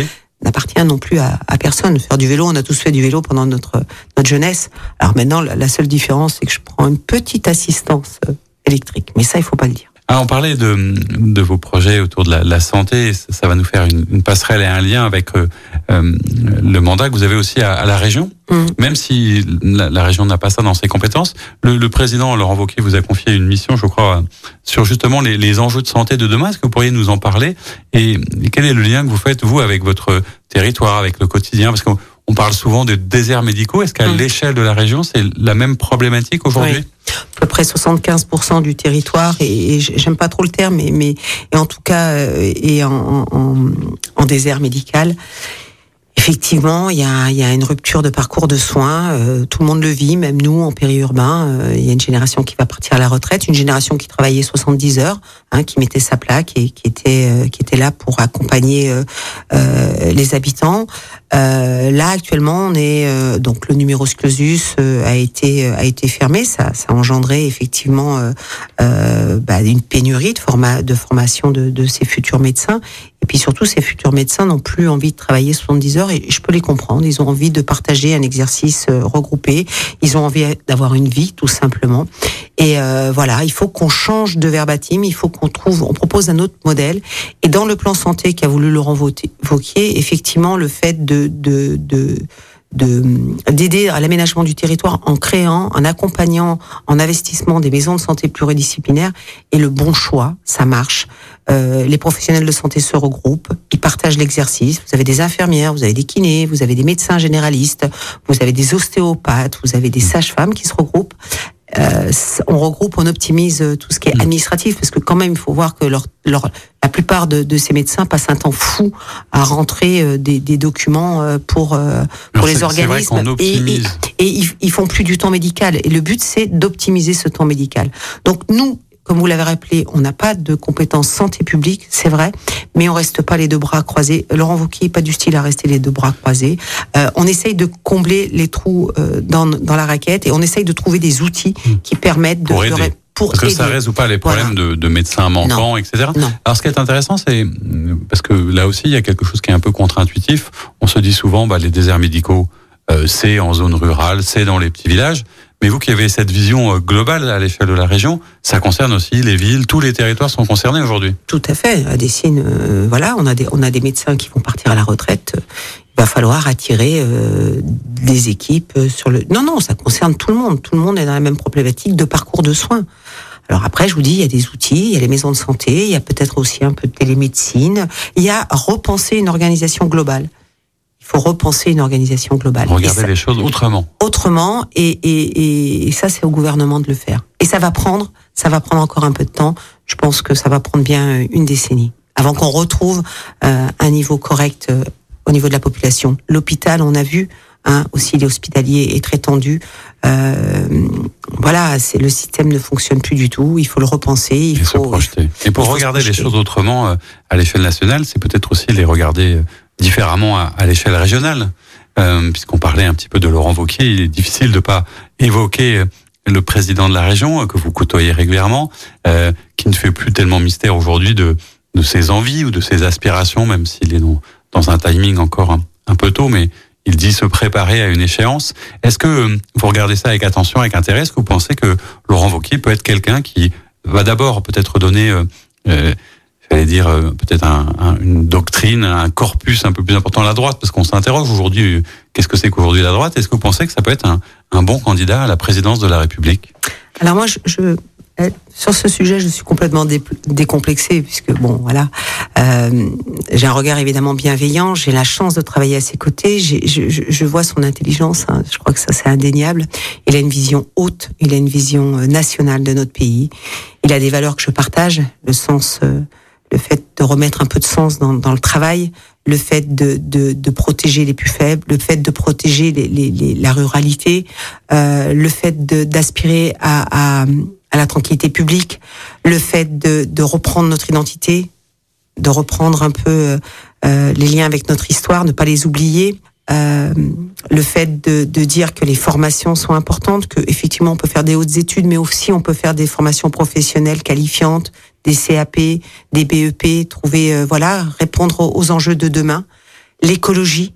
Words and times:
n'appartient 0.44 0.84
non 0.84 0.98
plus 0.98 1.20
à, 1.20 1.40
personne. 1.60 2.00
Faire 2.00 2.18
du 2.18 2.28
vélo, 2.28 2.46
on 2.46 2.56
a 2.56 2.64
tous 2.64 2.80
fait 2.80 2.92
du 2.92 3.02
vélo 3.02 3.22
pendant 3.22 3.46
notre 3.46 3.84
notre 4.18 4.30
jeunesse. 4.30 4.70
Alors 5.00 5.16
maintenant, 5.16 5.42
la, 5.42 5.56
la 5.56 5.68
seule 5.68 5.88
différence, 5.88 6.38
c'est 6.40 6.46
que 6.46 6.52
je 6.52 6.60
prends 6.64 6.88
une 6.88 6.98
petite 6.98 7.48
assistance 7.48 8.20
euh, 8.28 8.34
électrique. 8.66 9.10
Mais 9.16 9.24
ça, 9.24 9.38
il 9.38 9.44
faut 9.44 9.56
pas 9.56 9.68
le 9.68 9.74
dire. 9.74 9.93
Ah, 10.16 10.20
on 10.22 10.28
parlait 10.28 10.54
de, 10.54 10.94
de 11.18 11.42
vos 11.42 11.58
projets 11.58 12.00
autour 12.00 12.24
de 12.24 12.30
la, 12.30 12.44
la 12.44 12.60
santé. 12.60 13.14
Ça, 13.14 13.26
ça, 13.30 13.48
va 13.48 13.56
nous 13.56 13.64
faire 13.64 13.86
une, 13.86 14.06
une, 14.12 14.22
passerelle 14.22 14.62
et 14.62 14.66
un 14.66 14.80
lien 14.80 15.08
avec 15.08 15.36
euh, 15.36 15.48
euh 15.90 16.16
le 16.62 16.80
mandat 16.82 17.10
que 17.10 17.16
vous 17.16 17.24
avez 17.24 17.34
aussi 17.34 17.62
à, 17.62 17.74
à 17.74 17.88
la 17.88 17.98
région. 17.98 18.30
Mmh. 18.52 18.66
Même 18.78 18.96
si 18.96 19.44
la, 19.64 19.90
la 19.90 20.04
région 20.04 20.24
n'a 20.28 20.38
pas 20.38 20.52
ça 20.52 20.62
dans 20.62 20.76
ses 20.76 20.88
compétences, 20.88 21.34
le, 21.64 21.78
le, 21.78 21.90
président 21.90 22.36
Laurent 22.36 22.54
Wauquiez 22.54 22.84
vous 22.84 22.94
a 22.94 23.02
confié 23.02 23.34
une 23.34 23.48
mission, 23.48 23.76
je 23.76 23.88
crois, 23.88 24.24
sur 24.62 24.86
justement 24.86 25.20
les, 25.20 25.36
les 25.36 25.60
enjeux 25.60 25.82
de 25.82 25.88
santé 25.88 26.16
de 26.16 26.28
demain. 26.28 26.50
Est-ce 26.50 26.60
que 26.60 26.68
vous 26.68 26.70
pourriez 26.70 26.92
nous 26.92 27.10
en 27.10 27.18
parler? 27.18 27.56
Et, 27.92 28.12
et 28.12 28.50
quel 28.52 28.66
est 28.66 28.74
le 28.76 28.84
lien 28.84 29.04
que 29.04 29.10
vous 29.10 29.18
faites 29.18 29.44
vous 29.44 29.62
avec 29.62 29.84
votre 29.84 30.22
territoire, 30.48 31.00
avec 31.00 31.20
le 31.20 31.26
quotidien? 31.26 31.70
Parce 31.70 31.82
qu'on 31.82 31.98
on 32.28 32.34
parle 32.34 32.54
souvent 32.54 32.86
de 32.86 32.96
déserts 32.96 33.44
médicaux. 33.44 33.84
Est-ce 33.84 33.94
qu'à 33.94 34.08
mmh. 34.08 34.18
l'échelle 34.18 34.54
de 34.54 34.62
la 34.62 34.74
région, 34.74 35.04
c'est 35.04 35.24
la 35.38 35.54
même 35.56 35.78
problématique 35.78 36.48
aujourd'hui? 36.48 36.78
Oui. 36.78 37.14
À 37.38 37.40
peu 37.42 37.48
près 37.48 37.64
75% 37.64 38.62
du 38.62 38.76
territoire, 38.76 39.36
et, 39.40 39.76
et 39.76 39.80
j'aime 39.80 40.16
pas 40.16 40.30
trop 40.30 40.44
le 40.44 40.50
terme, 40.50 40.76
mais, 40.76 40.90
mais 40.92 41.16
et 41.52 41.58
en 41.58 41.66
tout 41.66 41.82
cas, 41.84 42.12
euh, 42.12 42.84
en, 42.84 43.26
en, 43.32 43.56
en 44.16 44.26
désert 44.26 44.60
médical. 44.60 45.16
Effectivement, 46.16 46.90
il 46.90 47.00
y 47.00 47.04
a, 47.04 47.32
y 47.32 47.44
a, 47.44 47.54
une 47.54 47.64
rupture 47.64 48.02
de 48.02 48.10
parcours 48.10 48.48
de 48.48 48.56
soins. 48.56 49.12
Euh, 49.14 49.46
tout 49.46 49.62
le 49.62 49.66
monde 49.66 49.82
le 49.82 49.90
vit, 49.90 50.16
même 50.16 50.42
nous 50.42 50.62
en 50.62 50.72
périurbain. 50.72 51.48
Euh, 51.48 51.74
il 51.76 51.84
y 51.84 51.90
a 51.90 51.94
une 51.94 52.02
génération 52.02 52.44
qui 52.44 52.56
va 52.58 52.66
partir 52.66 52.94
à 52.94 53.00
la 53.00 53.08
retraite, 53.08 53.48
une 53.48 53.56
génération 53.56 53.98
qui 53.98 54.08
travaillait 54.08 54.44
70 54.44 55.00
heures, 55.00 55.20
hein, 55.54 55.64
qui 55.64 55.80
mettait 55.80 56.00
sa 56.00 56.18
plaque 56.18 56.52
et 56.56 56.70
qui 56.70 56.88
était 56.88 57.30
euh, 57.30 57.48
qui 57.48 57.62
était 57.62 57.78
là 57.78 57.92
pour 57.92 58.20
accompagner 58.20 58.92
euh, 58.92 59.04
euh, 59.54 60.12
les 60.12 60.36
habitants. 60.36 60.88
là, 61.32 62.10
actuellement, 62.10 62.68
on 62.68 62.76
est 62.76 63.40
donc 63.40 63.68
le 63.68 63.74
numerus 63.74 64.14
clausus 64.14 64.76
a 64.78 65.16
été 65.16 65.68
a 65.68 65.84
été 65.84 66.08
fermé. 66.08 66.46
Ça, 66.46 66.74
ça 66.76 66.86
a 66.90 66.94
engendré 66.94 67.48
effectivement 67.48 68.20
bah, 68.78 69.62
une 69.62 69.82
pénurie 69.82 70.34
de 70.34 70.82
de 70.84 70.94
formation 70.94 71.50
de, 71.50 71.72
de 71.72 71.86
ces 71.88 72.06
futurs 72.06 72.40
médecins. 72.40 72.82
Et 73.24 73.26
puis 73.26 73.38
surtout, 73.38 73.64
ces 73.64 73.82
futurs 73.82 74.12
médecins 74.12 74.46
n'ont 74.46 74.60
plus 74.60 74.90
envie 74.90 75.14
de 75.14 75.16
travailler 75.16 75.54
70 75.54 75.98
heures 75.98 76.12
et 76.12 76.26
je 76.28 76.42
peux 76.42 76.52
les 76.52 76.60
comprendre. 76.60 77.06
Ils 77.06 77.22
ont 77.22 77.30
envie 77.30 77.52
de 77.52 77.62
partager 77.62 78.14
un 78.14 78.22
exercice 78.22 78.88
regroupé. 78.90 79.66
Ils 80.02 80.18
ont 80.18 80.26
envie 80.26 80.44
d'avoir 80.68 80.94
une 80.94 81.08
vie, 81.08 81.32
tout 81.32 81.48
simplement. 81.48 82.06
Et 82.58 82.78
euh, 82.80 83.14
voilà, 83.16 83.46
il 83.46 83.52
faut 83.54 83.70
qu'on 83.70 83.88
change 83.88 84.38
de 84.38 84.50
verbatim. 84.50 85.06
Il 85.06 85.14
faut 85.14 85.30
qu'on 85.30 85.48
trouve, 85.48 85.84
on 85.84 85.94
propose 85.94 86.30
un 86.30 86.38
autre 86.38 86.56
modèle. 86.66 87.02
Et 87.44 87.48
dans 87.48 87.64
le 87.64 87.78
plan 87.78 87.94
santé 87.94 88.34
qu'a 88.34 88.50
voulu 88.50 88.70
Laurent 88.70 88.94
Wauquiez, 88.94 89.98
effectivement, 89.98 90.58
le 90.58 90.68
fait 90.68 91.06
de, 91.06 91.28
de, 91.28 91.78
de 91.78 92.18
d'aider 92.74 93.90
à 93.90 94.00
l'aménagement 94.00 94.44
du 94.44 94.56
territoire 94.56 95.00
en 95.06 95.16
créant, 95.16 95.70
en 95.74 95.86
accompagnant, 95.86 96.60
en 96.88 97.00
investissement 97.00 97.60
des 97.60 97.70
maisons 97.70 97.96
de 97.96 98.00
santé 98.02 98.28
pluridisciplinaires 98.28 99.12
est 99.52 99.58
le 99.58 99.70
bon 99.70 99.94
choix. 99.94 100.36
Ça 100.44 100.66
marche. 100.66 101.08
Euh, 101.50 101.86
les 101.86 101.98
professionnels 101.98 102.46
de 102.46 102.52
santé 102.52 102.80
se 102.80 102.96
regroupent, 102.96 103.50
ils 103.72 103.80
partagent 103.80 104.18
l'exercice. 104.18 104.82
Vous 104.88 104.96
avez 104.96 105.04
des 105.04 105.20
infirmières, 105.20 105.74
vous 105.74 105.84
avez 105.84 105.94
des 105.94 106.06
kinés, 106.06 106.46
vous 106.46 106.64
avez 106.64 106.74
des 106.74 106.84
médecins 106.84 107.18
généralistes, 107.18 107.86
vous 108.28 108.36
avez 108.42 108.54
des 108.54 108.74
ostéopathes, 108.74 109.60
vous 109.64 109.76
avez 109.76 109.90
des 109.90 110.00
sages-femmes 110.00 110.54
qui 110.54 110.68
se 110.68 110.74
regroupent. 110.74 111.14
Euh, 111.78 112.12
on 112.48 112.60
regroupe, 112.60 112.96
on 112.98 113.06
optimise 113.06 113.64
tout 113.80 113.88
ce 113.92 114.00
qui 114.00 114.10
est 114.10 114.22
administratif, 114.22 114.76
parce 114.76 114.92
que 114.92 115.00
quand 115.00 115.16
même, 115.16 115.32
il 115.32 115.38
faut 115.38 115.54
voir 115.54 115.76
que 115.76 115.86
leur, 115.86 116.06
leur, 116.26 116.50
la 116.84 116.90
plupart 116.90 117.28
de, 117.28 117.44
de, 117.44 117.58
ces 117.58 117.74
médecins 117.74 118.06
passent 118.06 118.30
un 118.30 118.36
temps 118.36 118.52
fou 118.52 118.92
à 119.32 119.44
rentrer 119.44 120.02
euh, 120.02 120.18
des, 120.18 120.40
des, 120.40 120.58
documents 120.58 121.22
euh, 121.22 121.38
pour 121.40 121.74
euh, 121.74 122.04
pour 122.34 122.46
les 122.46 122.62
organismes 122.64 123.36
et, 123.40 123.56
et, 123.56 123.82
et 124.20 124.26
ils, 124.28 124.50
ils, 124.60 124.72
font 124.72 124.86
plus 124.86 125.04
du 125.04 125.18
temps 125.18 125.30
médical. 125.30 125.78
Et 125.84 125.90
le 125.90 126.02
but, 126.02 126.22
c'est 126.22 126.48
d'optimiser 126.48 127.14
ce 127.14 127.30
temps 127.30 127.46
médical. 127.46 127.90
Donc 128.26 128.42
nous, 128.50 128.80
comme 129.04 129.20
vous 129.20 129.26
l'avez 129.26 129.44
rappelé, 129.44 129.86
on 129.94 130.00
n'a 130.00 130.14
pas 130.14 130.34
de 130.34 130.56
compétences 130.56 131.10
santé 131.10 131.44
publique, 131.44 131.88
c'est 131.90 132.10
vrai, 132.10 132.32
mais 132.76 132.88
on 132.90 132.94
reste 132.94 133.22
pas 133.22 133.38
les 133.38 133.48
deux 133.48 133.58
bras 133.58 133.84
croisés. 133.84 134.26
Laurent 134.32 134.56
Wauquiez, 134.56 134.90
pas 134.90 135.02
du 135.02 135.12
style 135.12 135.36
à 135.36 135.42
rester 135.42 135.68
les 135.68 135.80
deux 135.80 135.92
bras 135.92 136.14
croisés. 136.14 136.58
Euh, 136.96 137.10
on 137.16 137.28
essaye 137.28 137.56
de 137.56 137.70
combler 137.84 138.30
les 138.32 138.48
trous 138.48 138.92
euh, 138.98 139.20
dans, 139.22 139.46
dans 139.46 139.76
la 139.76 139.86
raquette 139.86 140.26
et 140.26 140.32
on 140.32 140.42
essaye 140.42 140.64
de 140.64 140.72
trouver 140.72 141.00
des 141.00 141.22
outils 141.22 141.54
mmh. 141.54 141.72
qui 141.84 141.96
permettent 141.96 142.44
de... 142.44 142.48
Pour 142.48 142.64
aider. 142.64 142.90
De, 142.90 142.94
pour 143.14 143.32
parce 143.32 143.42
que 143.42 143.46
aider. 143.48 143.56
ça 143.56 143.66
résout 143.68 143.94
pas 143.94 144.08
les 144.08 144.18
problèmes 144.18 144.54
voilà. 144.54 144.72
de, 144.72 144.76
de, 144.76 144.88
médecins 144.88 145.30
manquants, 145.30 145.72
non. 145.72 145.78
etc. 145.78 146.06
Non. 146.16 146.32
Alors, 146.46 146.58
ce 146.58 146.62
qui 146.62 146.68
est 146.68 146.80
intéressant, 146.80 147.18
c'est 147.18 147.46
parce 148.10 148.22
que 148.22 148.34
là 148.34 148.68
aussi, 148.68 148.84
il 148.86 148.92
y 148.92 148.96
a 148.96 149.02
quelque 149.02 149.26
chose 149.26 149.42
qui 149.42 149.52
est 149.52 149.54
un 149.54 149.60
peu 149.60 149.72
contre-intuitif. 149.72 150.50
On 150.82 150.88
se 150.88 150.98
dit 151.00 151.14
souvent, 151.14 151.46
bah, 151.46 151.60
les 151.60 151.70
déserts 151.70 152.00
médicaux, 152.00 152.48
euh, 152.92 153.08
c'est 153.08 153.40
en 153.40 153.54
zone 153.54 153.76
rurale, 153.76 154.24
c'est 154.24 154.46
dans 154.46 154.58
les 154.58 154.70
petits 154.70 154.88
villages. 154.88 155.24
Mais 155.64 155.70
vous 155.70 155.80
qui 155.80 155.92
avez 155.92 156.10
cette 156.10 156.30
vision 156.30 156.78
globale 156.80 157.30
à 157.30 157.40
l'échelle 157.40 157.68
de 157.68 157.74
la 157.74 157.86
région, 157.86 158.20
ça 158.42 158.60
concerne 158.60 158.92
aussi 158.92 159.22
les 159.22 159.38
villes, 159.38 159.66
tous 159.66 159.80
les 159.80 159.94
territoires 159.94 160.30
sont 160.30 160.46
concernés 160.46 160.82
aujourd'hui. 160.82 161.16
Tout 161.26 161.42
à 161.48 161.56
fait. 161.56 161.86
À 161.86 161.94
euh, 161.94 162.86
voilà, 162.90 163.16
on 163.18 163.26
a 163.26 163.34
des 163.34 163.48
on 163.50 163.64
a 163.64 163.72
des 163.72 163.80
médecins 163.80 164.18
qui 164.18 164.28
vont 164.28 164.42
partir 164.42 164.74
à 164.74 164.76
la 164.76 164.84
retraite. 164.84 165.36
Il 165.38 166.02
va 166.02 166.06
falloir 166.06 166.50
attirer 166.50 167.00
euh, 167.00 167.62
des 167.64 168.28
équipes 168.28 168.78
sur 168.90 169.10
le. 169.10 169.24
Non, 169.30 169.42
non, 169.42 169.62
ça 169.62 169.74
concerne 169.74 170.16
tout 170.16 170.32
le 170.32 170.38
monde. 170.38 170.62
Tout 170.62 170.76
le 170.76 170.82
monde 170.82 171.00
est 171.00 171.06
dans 171.06 171.14
la 171.14 171.22
même 171.22 171.38
problématique 171.38 171.96
de 171.96 172.04
parcours 172.04 172.44
de 172.44 172.52
soins. 172.52 172.86
Alors 173.48 173.64
après, 173.64 173.88
je 173.88 173.96
vous 173.96 174.02
dis, 174.02 174.16
il 174.16 174.20
y 174.20 174.24
a 174.24 174.28
des 174.28 174.50
outils, 174.50 174.88
il 174.88 174.94
y 174.96 174.98
a 174.98 175.00
les 175.00 175.08
maisons 175.08 175.32
de 175.32 175.38
santé, 175.38 175.86
il 175.86 175.92
y 175.92 175.96
a 175.96 176.02
peut-être 176.02 176.40
aussi 176.40 176.66
un 176.66 176.74
peu 176.74 176.90
de 176.90 176.94
télémédecine. 176.94 177.88
Il 178.18 178.24
y 178.24 178.30
a 178.30 178.46
repenser 178.52 179.16
une 179.16 179.30
organisation 179.30 179.86
globale. 179.86 180.28
Il 181.04 181.20
faut 181.20 181.20
repenser 181.20 181.72
une 181.72 181.82
organisation 181.82 182.38
globale. 182.38 182.70
Regarder 182.70 183.02
ça, 183.02 183.08
les 183.08 183.16
choses 183.16 183.38
autrement. 183.38 183.86
Autrement, 184.02 184.66
et, 184.74 184.90
et, 184.90 185.88
et 185.88 185.92
ça, 185.92 186.08
c'est 186.08 186.24
au 186.24 186.30
gouvernement 186.30 186.80
de 186.80 186.88
le 186.88 186.94
faire. 186.96 187.26
Et 187.42 187.46
ça 187.46 187.60
va 187.60 187.72
prendre, 187.72 188.12
ça 188.34 188.48
va 188.48 188.62
prendre 188.62 188.82
encore 188.82 189.04
un 189.04 189.12
peu 189.12 189.26
de 189.26 189.30
temps. 189.30 189.54
Je 189.86 189.96
pense 189.96 190.22
que 190.22 190.34
ça 190.34 190.48
va 190.50 190.62
prendre 190.62 190.86
bien 190.86 191.20
une 191.30 191.44
décennie 191.44 191.92
avant 192.16 192.34
qu'on 192.34 192.50
retrouve 192.50 193.04
euh, 193.44 193.68
un 193.80 193.90
niveau 193.90 194.18
correct 194.18 194.68
euh, 194.70 194.84
au 195.26 195.34
niveau 195.34 195.50
de 195.50 195.54
la 195.54 195.60
population. 195.60 196.16
L'hôpital, 196.30 196.82
on 196.82 196.96
a 196.96 197.04
vu, 197.04 197.28
hein, 197.66 197.84
aussi 197.92 198.18
les 198.18 198.26
hospitaliers 198.26 198.94
est 198.96 199.04
très 199.04 199.18
tendu. 199.18 199.60
Euh, 200.06 200.88
voilà, 201.38 201.80
c'est 201.80 201.98
le 201.98 202.10
système 202.10 202.52
ne 202.52 202.60
fonctionne 202.60 203.02
plus 203.02 203.16
du 203.16 203.30
tout. 203.30 203.58
Il 203.58 203.66
faut 203.68 203.80
le 203.80 203.86
repenser. 203.86 204.38
Il 204.38 204.60
et 204.62 204.64
faut 204.64 204.84
se 204.84 204.90
projeter. 204.90 205.30
Et 205.46 205.52
pour 205.52 205.68
regarder 205.68 206.02
les 206.02 206.14
choses 206.14 206.36
autrement 206.36 206.88
euh, 206.88 206.96
à 207.30 207.36
l'échelle 207.36 207.62
nationale, 207.62 208.06
c'est 208.06 208.20
peut-être 208.20 208.52
aussi 208.52 208.68
les 208.70 208.86
regarder 208.86 209.36
euh, 209.36 209.44
différemment 209.80 210.38
à, 210.38 210.54
à 210.58 210.66
l'échelle 210.66 210.96
régionale. 210.96 211.52
Euh, 212.00 212.32
Puisqu'on 212.32 212.58
parlait 212.58 212.86
un 212.86 212.94
petit 212.94 213.10
peu 213.10 213.20
de 213.20 213.28
Laurent 213.28 213.54
Wauquiez, 213.54 213.86
il 213.86 214.02
est 214.02 214.08
difficile 214.08 214.52
de 214.52 214.60
pas 214.60 214.86
évoquer 215.20 215.84
le 216.26 216.42
président 216.42 216.90
de 216.90 216.94
la 216.94 217.02
région 217.02 217.46
que 217.48 217.58
vous 217.58 217.72
côtoyez 217.72 218.12
régulièrement, 218.12 218.72
euh, 219.08 219.32
qui 219.58 219.68
ne 219.68 219.74
fait 219.74 219.92
plus 219.92 220.12
tellement 220.12 220.40
mystère 220.40 220.76
aujourd'hui 220.76 221.16
de, 221.16 221.38
de 221.76 221.82
ses 221.82 222.10
envies 222.10 222.46
ou 222.46 222.52
de 222.52 222.62
ses 222.62 222.84
aspirations, 222.84 223.46
même 223.46 223.66
s'il 223.66 223.94
est 223.94 224.00
dans, 224.00 224.22
dans 224.52 224.70
un 224.70 224.78
timing 224.78 225.18
encore 225.18 225.52
un, 225.88 225.96
peu 225.96 226.12
tôt, 226.12 226.30
mais 226.30 226.50
il 226.86 226.96
dit 226.96 227.14
se 227.14 227.26
préparer 227.26 227.82
à 227.82 227.88
une 227.88 228.02
échéance. 228.02 228.54
Est-ce 228.84 228.98
que 228.98 229.38
vous 229.56 229.68
regardez 229.68 229.96
ça 229.96 230.10
avec 230.10 230.24
attention, 230.24 230.60
avec 230.60 230.76
intérêt? 230.76 231.02
Est-ce 231.02 231.12
que 231.12 231.18
vous 231.18 231.24
pensez 231.24 231.56
que 231.56 231.78
Laurent 232.10 232.30
Wauquiez 232.30 232.58
peut 232.58 232.72
être 232.72 232.84
quelqu'un 232.84 233.22
qui 233.22 233.52
va 233.86 234.04
d'abord 234.04 234.44
peut-être 234.44 234.80
donner 234.80 235.10
euh, 235.10 235.24
euh, 235.68 235.94
j'allais 236.54 236.66
dire 236.66 236.88
euh, 236.88 237.10
peut-être 237.10 237.44
un, 237.44 237.66
un, 237.80 237.98
une 237.98 238.28
doctrine, 238.28 238.84
un 238.84 239.10
corpus 239.10 239.66
un 239.66 239.72
peu 239.72 239.84
plus 239.84 239.96
important 239.96 240.22
à 240.22 240.26
la 240.26 240.34
droite, 240.34 240.58
parce 240.62 240.70
qu'on 240.70 240.84
s'interroge 240.84 241.30
aujourd'hui, 241.32 241.82
qu'est-ce 242.14 242.28
que 242.28 242.38
c'est 242.38 242.52
qu'aujourd'hui 242.52 242.84
la 242.84 242.92
droite? 242.92 243.18
Est-ce 243.18 243.28
que 243.28 243.36
vous 243.36 243.42
pensez 243.42 243.66
que 243.66 243.74
ça 243.74 243.82
peut 243.82 243.92
être 243.92 244.06
un, 244.06 244.64
bon 244.64 244.80
candidat 244.80 245.24
à 245.24 245.28
la 245.28 245.36
présidence 245.36 245.80
de 245.80 245.88
la 245.88 245.98
République? 245.98 246.54
Alors 247.00 247.16
moi, 247.16 247.26
je, 247.26 247.76
sur 248.54 248.76
ce 248.76 248.88
sujet, 248.88 249.20
je 249.20 249.28
suis 249.28 249.44
complètement 249.44 249.86
dé, 249.86 250.00
décomplexée, 250.28 251.02
puisque 251.02 251.32
bon, 251.32 251.54
voilà, 251.54 251.90
euh, 252.38 252.90
j'ai 253.32 253.48
un 253.48 253.52
regard 253.52 253.80
évidemment 253.80 254.14
bienveillant. 254.14 254.76
J'ai 254.76 254.92
la 254.92 255.04
chance 255.04 255.34
de 255.34 255.42
travailler 255.42 255.78
à 255.78 255.82
ses 255.82 255.98
côtés. 255.98 256.38
Je, 256.40 257.26
vois 257.26 257.44
son 257.44 257.64
intelligence. 257.64 258.26
Hein, 258.28 258.44
je 258.52 258.60
crois 258.60 258.74
que 258.74 258.80
ça 258.80 258.92
c'est 258.92 259.08
indéniable. 259.08 259.66
Il 260.08 260.16
a 260.16 260.20
une 260.20 260.30
vision 260.30 260.68
haute. 260.76 261.10
Il 261.20 261.34
a 261.34 261.38
une 261.38 261.50
vision 261.50 261.98
euh, 261.98 262.06
nationale 262.06 262.62
de 262.62 262.74
notre 262.74 262.92
pays. 262.92 263.32
Il 263.84 263.92
a 263.92 264.00
des 264.00 264.12
valeurs 264.12 264.36
que 264.36 264.44
je 264.44 264.52
partage. 264.52 265.02
Le 265.26 265.34
sens. 265.34 265.80
Euh, 265.82 266.02
le 266.54 266.60
fait 266.60 266.84
de 266.98 267.04
remettre 267.04 267.42
un 267.42 267.46
peu 267.48 267.60
de 267.60 267.66
sens 267.66 267.98
dans, 267.98 268.14
dans 268.14 268.32
le 268.32 268.40
travail, 268.40 268.92
le 269.26 269.38
fait 269.38 269.74
de, 269.74 269.98
de, 269.98 270.34
de, 270.34 270.52
protéger 270.52 271.04
les 271.04 271.16
plus 271.16 271.30
faibles, 271.30 271.64
le 271.68 271.80
fait 271.80 271.98
de 271.98 272.12
protéger 272.12 272.72
les, 272.72 272.88
les, 272.88 273.10
les, 273.10 273.34
la 273.34 273.54
ruralité, 273.54 274.26
euh, 274.72 275.14
le 275.14 275.30
fait 275.30 275.66
d'aspirer 275.66 276.54
à, 276.60 277.24
à, 277.24 277.26
à, 277.72 277.78
la 277.78 277.88
tranquillité 277.88 278.30
publique, 278.30 278.80
le 279.26 279.40
fait 279.40 279.80
de, 279.80 280.06
de, 280.06 280.22
reprendre 280.22 280.70
notre 280.70 280.90
identité, 280.92 281.50
de 282.20 282.30
reprendre 282.30 282.84
un 282.84 282.92
peu 282.92 283.40
euh, 283.84 284.14
les 284.14 284.28
liens 284.28 284.46
avec 284.46 284.70
notre 284.70 284.92
histoire, 284.92 285.26
ne 285.26 285.32
pas 285.32 285.46
les 285.46 285.66
oublier. 285.66 286.22
Euh, 286.52 286.94
le 287.50 287.62
fait 287.62 288.02
de, 288.02 288.26
de, 288.26 288.44
dire 288.44 288.74
que 288.74 288.84
les 288.84 288.96
formations 288.96 289.56
sont 289.56 289.74
importantes, 289.74 290.28
que 290.28 290.42
effectivement 290.48 290.92
on 290.92 290.98
peut 290.98 291.08
faire 291.08 291.24
des 291.24 291.36
hautes 291.36 291.56
études, 291.56 291.86
mais 291.86 291.96
aussi 291.96 292.34
on 292.34 292.42
peut 292.42 292.54
faire 292.54 292.74
des 292.74 292.86
formations 292.86 293.30
professionnelles 293.30 294.04
qualifiantes, 294.04 294.74
des 295.06 295.16
CAP, 295.16 295.56
des 296.12 296.26
BEP, 296.26 296.90
trouver 296.90 297.34
euh, 297.34 297.46
voilà 297.46 297.86
répondre 297.98 298.56
aux, 298.56 298.72
enjeux 298.72 298.96
de 298.96 299.08
demain, 299.08 299.46
l'écologie, 300.02 300.74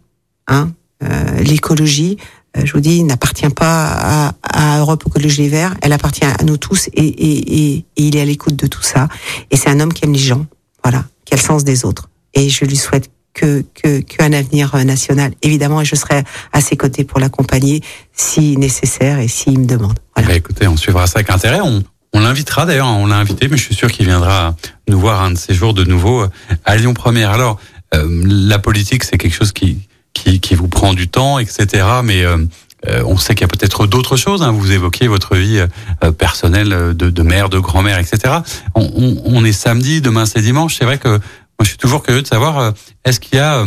hein, 0.48 0.72
euh, 1.04 1.40
l'écologie. 1.42 2.18
euh, 2.56 2.62
je 2.64 2.72
vous 2.72 2.80
dis, 2.80 3.04
n'appartient 3.04 3.50
pas 3.50 3.88
à, 3.88 4.34
à 4.44 4.80
Europe 4.80 5.04
Écologie 5.06 5.50
Verts, 5.50 5.76
elle 5.82 5.92
appartient 5.92 6.26
à 6.26 6.44
nous 6.44 6.58
tous 6.58 6.88
et, 6.94 7.06
et, 7.06 7.76
et, 7.76 7.86
il 7.98 8.16
est 8.16 8.22
à 8.22 8.26
l'écoute 8.26 8.56
de 8.56 8.68
tout 8.68 8.84
ça. 8.84 9.10
Et 9.52 9.58
c'est 9.58 9.70
un 9.70 9.82
homme 9.82 9.92
qui 9.92 10.06
aime 10.06 10.14
les 10.14 10.20
gens, 10.20 10.46
voilà, 10.82 11.04
qui 11.26 11.34
a 11.34 11.38
le 11.38 11.44
sens 11.44 11.66
des 11.66 11.84
autres. 11.84 12.10
Et 12.34 12.50
je 12.50 12.64
lui 12.64 12.78
souhaite 12.78 13.10
que 13.38 14.00
qu'un 14.02 14.34
avenir 14.34 14.76
euh, 14.76 14.84
national, 14.84 15.34
évidemment, 15.42 15.82
et 15.82 15.86
je 15.86 15.96
serai 15.96 16.24
à 16.54 16.62
ses 16.62 16.76
côtés 16.76 17.04
pour 17.04 17.20
l'accompagner 17.20 17.82
si 18.14 18.58
nécessaire 18.58 19.20
et 19.20 19.28
s'il 19.28 19.60
me 19.60 19.66
demande. 19.66 19.98
Voilà. 20.16 20.30
Bah 20.30 20.36
écoutez, 20.36 20.68
on 20.68 20.78
suivra 20.78 21.08
ça 21.08 21.20
avec 21.20 21.30
intérêt. 21.30 21.60
On, 21.62 21.84
on 22.14 22.20
l'invitera 22.20 22.66
d'ailleurs, 22.66 22.88
on 22.88 23.06
l'a 23.06 23.18
invité, 23.18 23.48
mais 23.48 23.58
je 23.58 23.64
suis 23.64 23.76
sûr 23.76 23.92
qu'il 23.92 24.06
viendra 24.06 24.56
nous 24.88 25.00
voir 25.00 25.22
un 25.22 25.32
de 25.32 25.38
ces 25.38 25.54
jours 25.54 25.74
de 25.74 25.84
nouveau 25.84 26.24
euh, 26.24 26.30
à 26.66 26.76
Lyon 26.78 26.94
Première. 26.94 27.32
Alors, 27.32 27.60
euh, 27.94 28.24
la 28.26 28.60
politique, 28.60 29.04
c'est 29.04 29.18
quelque 29.18 29.36
chose 29.36 29.52
qui, 29.52 29.78
qui, 30.14 30.40
qui 30.40 30.56
vous 30.56 30.68
prend 30.68 30.94
du 30.94 31.08
temps, 31.08 31.40
etc. 31.40 31.86
Mais 32.04 32.24
euh, 32.88 33.04
on 33.06 33.18
sait 33.18 33.34
qu'il 33.34 33.42
y 33.42 33.46
a 33.46 33.48
peut-être 33.48 33.88
d'autres 33.88 34.18
choses. 34.18 34.44
Hein. 34.44 34.52
Vous 34.52 34.72
évoquez 34.72 35.08
votre 35.08 35.36
vie 35.36 35.64
euh, 36.04 36.12
personnelle 36.12 36.70
de, 36.70 37.10
de, 37.10 37.24
mère, 37.24 37.50
de 37.50 37.60
grand-mère, 37.60 37.98
etc. 37.98 38.36
On, 38.76 38.84
on, 38.84 39.22
on, 39.26 39.46
est 39.46 39.52
samedi, 39.52 40.00
demain 40.02 40.26
c'est 40.26 40.42
dimanche. 40.42 40.76
C'est 40.78 40.86
vrai 40.86 40.98
que 40.98 41.20
moi, 41.60 41.64
je 41.64 41.70
suis 41.70 41.78
toujours 41.78 42.04
curieux 42.04 42.22
de 42.22 42.28
savoir 42.28 42.60
euh, 42.60 42.72
est-ce 43.06 43.20
qu'il 43.20 43.38
y 43.38 43.42
a 43.42 43.64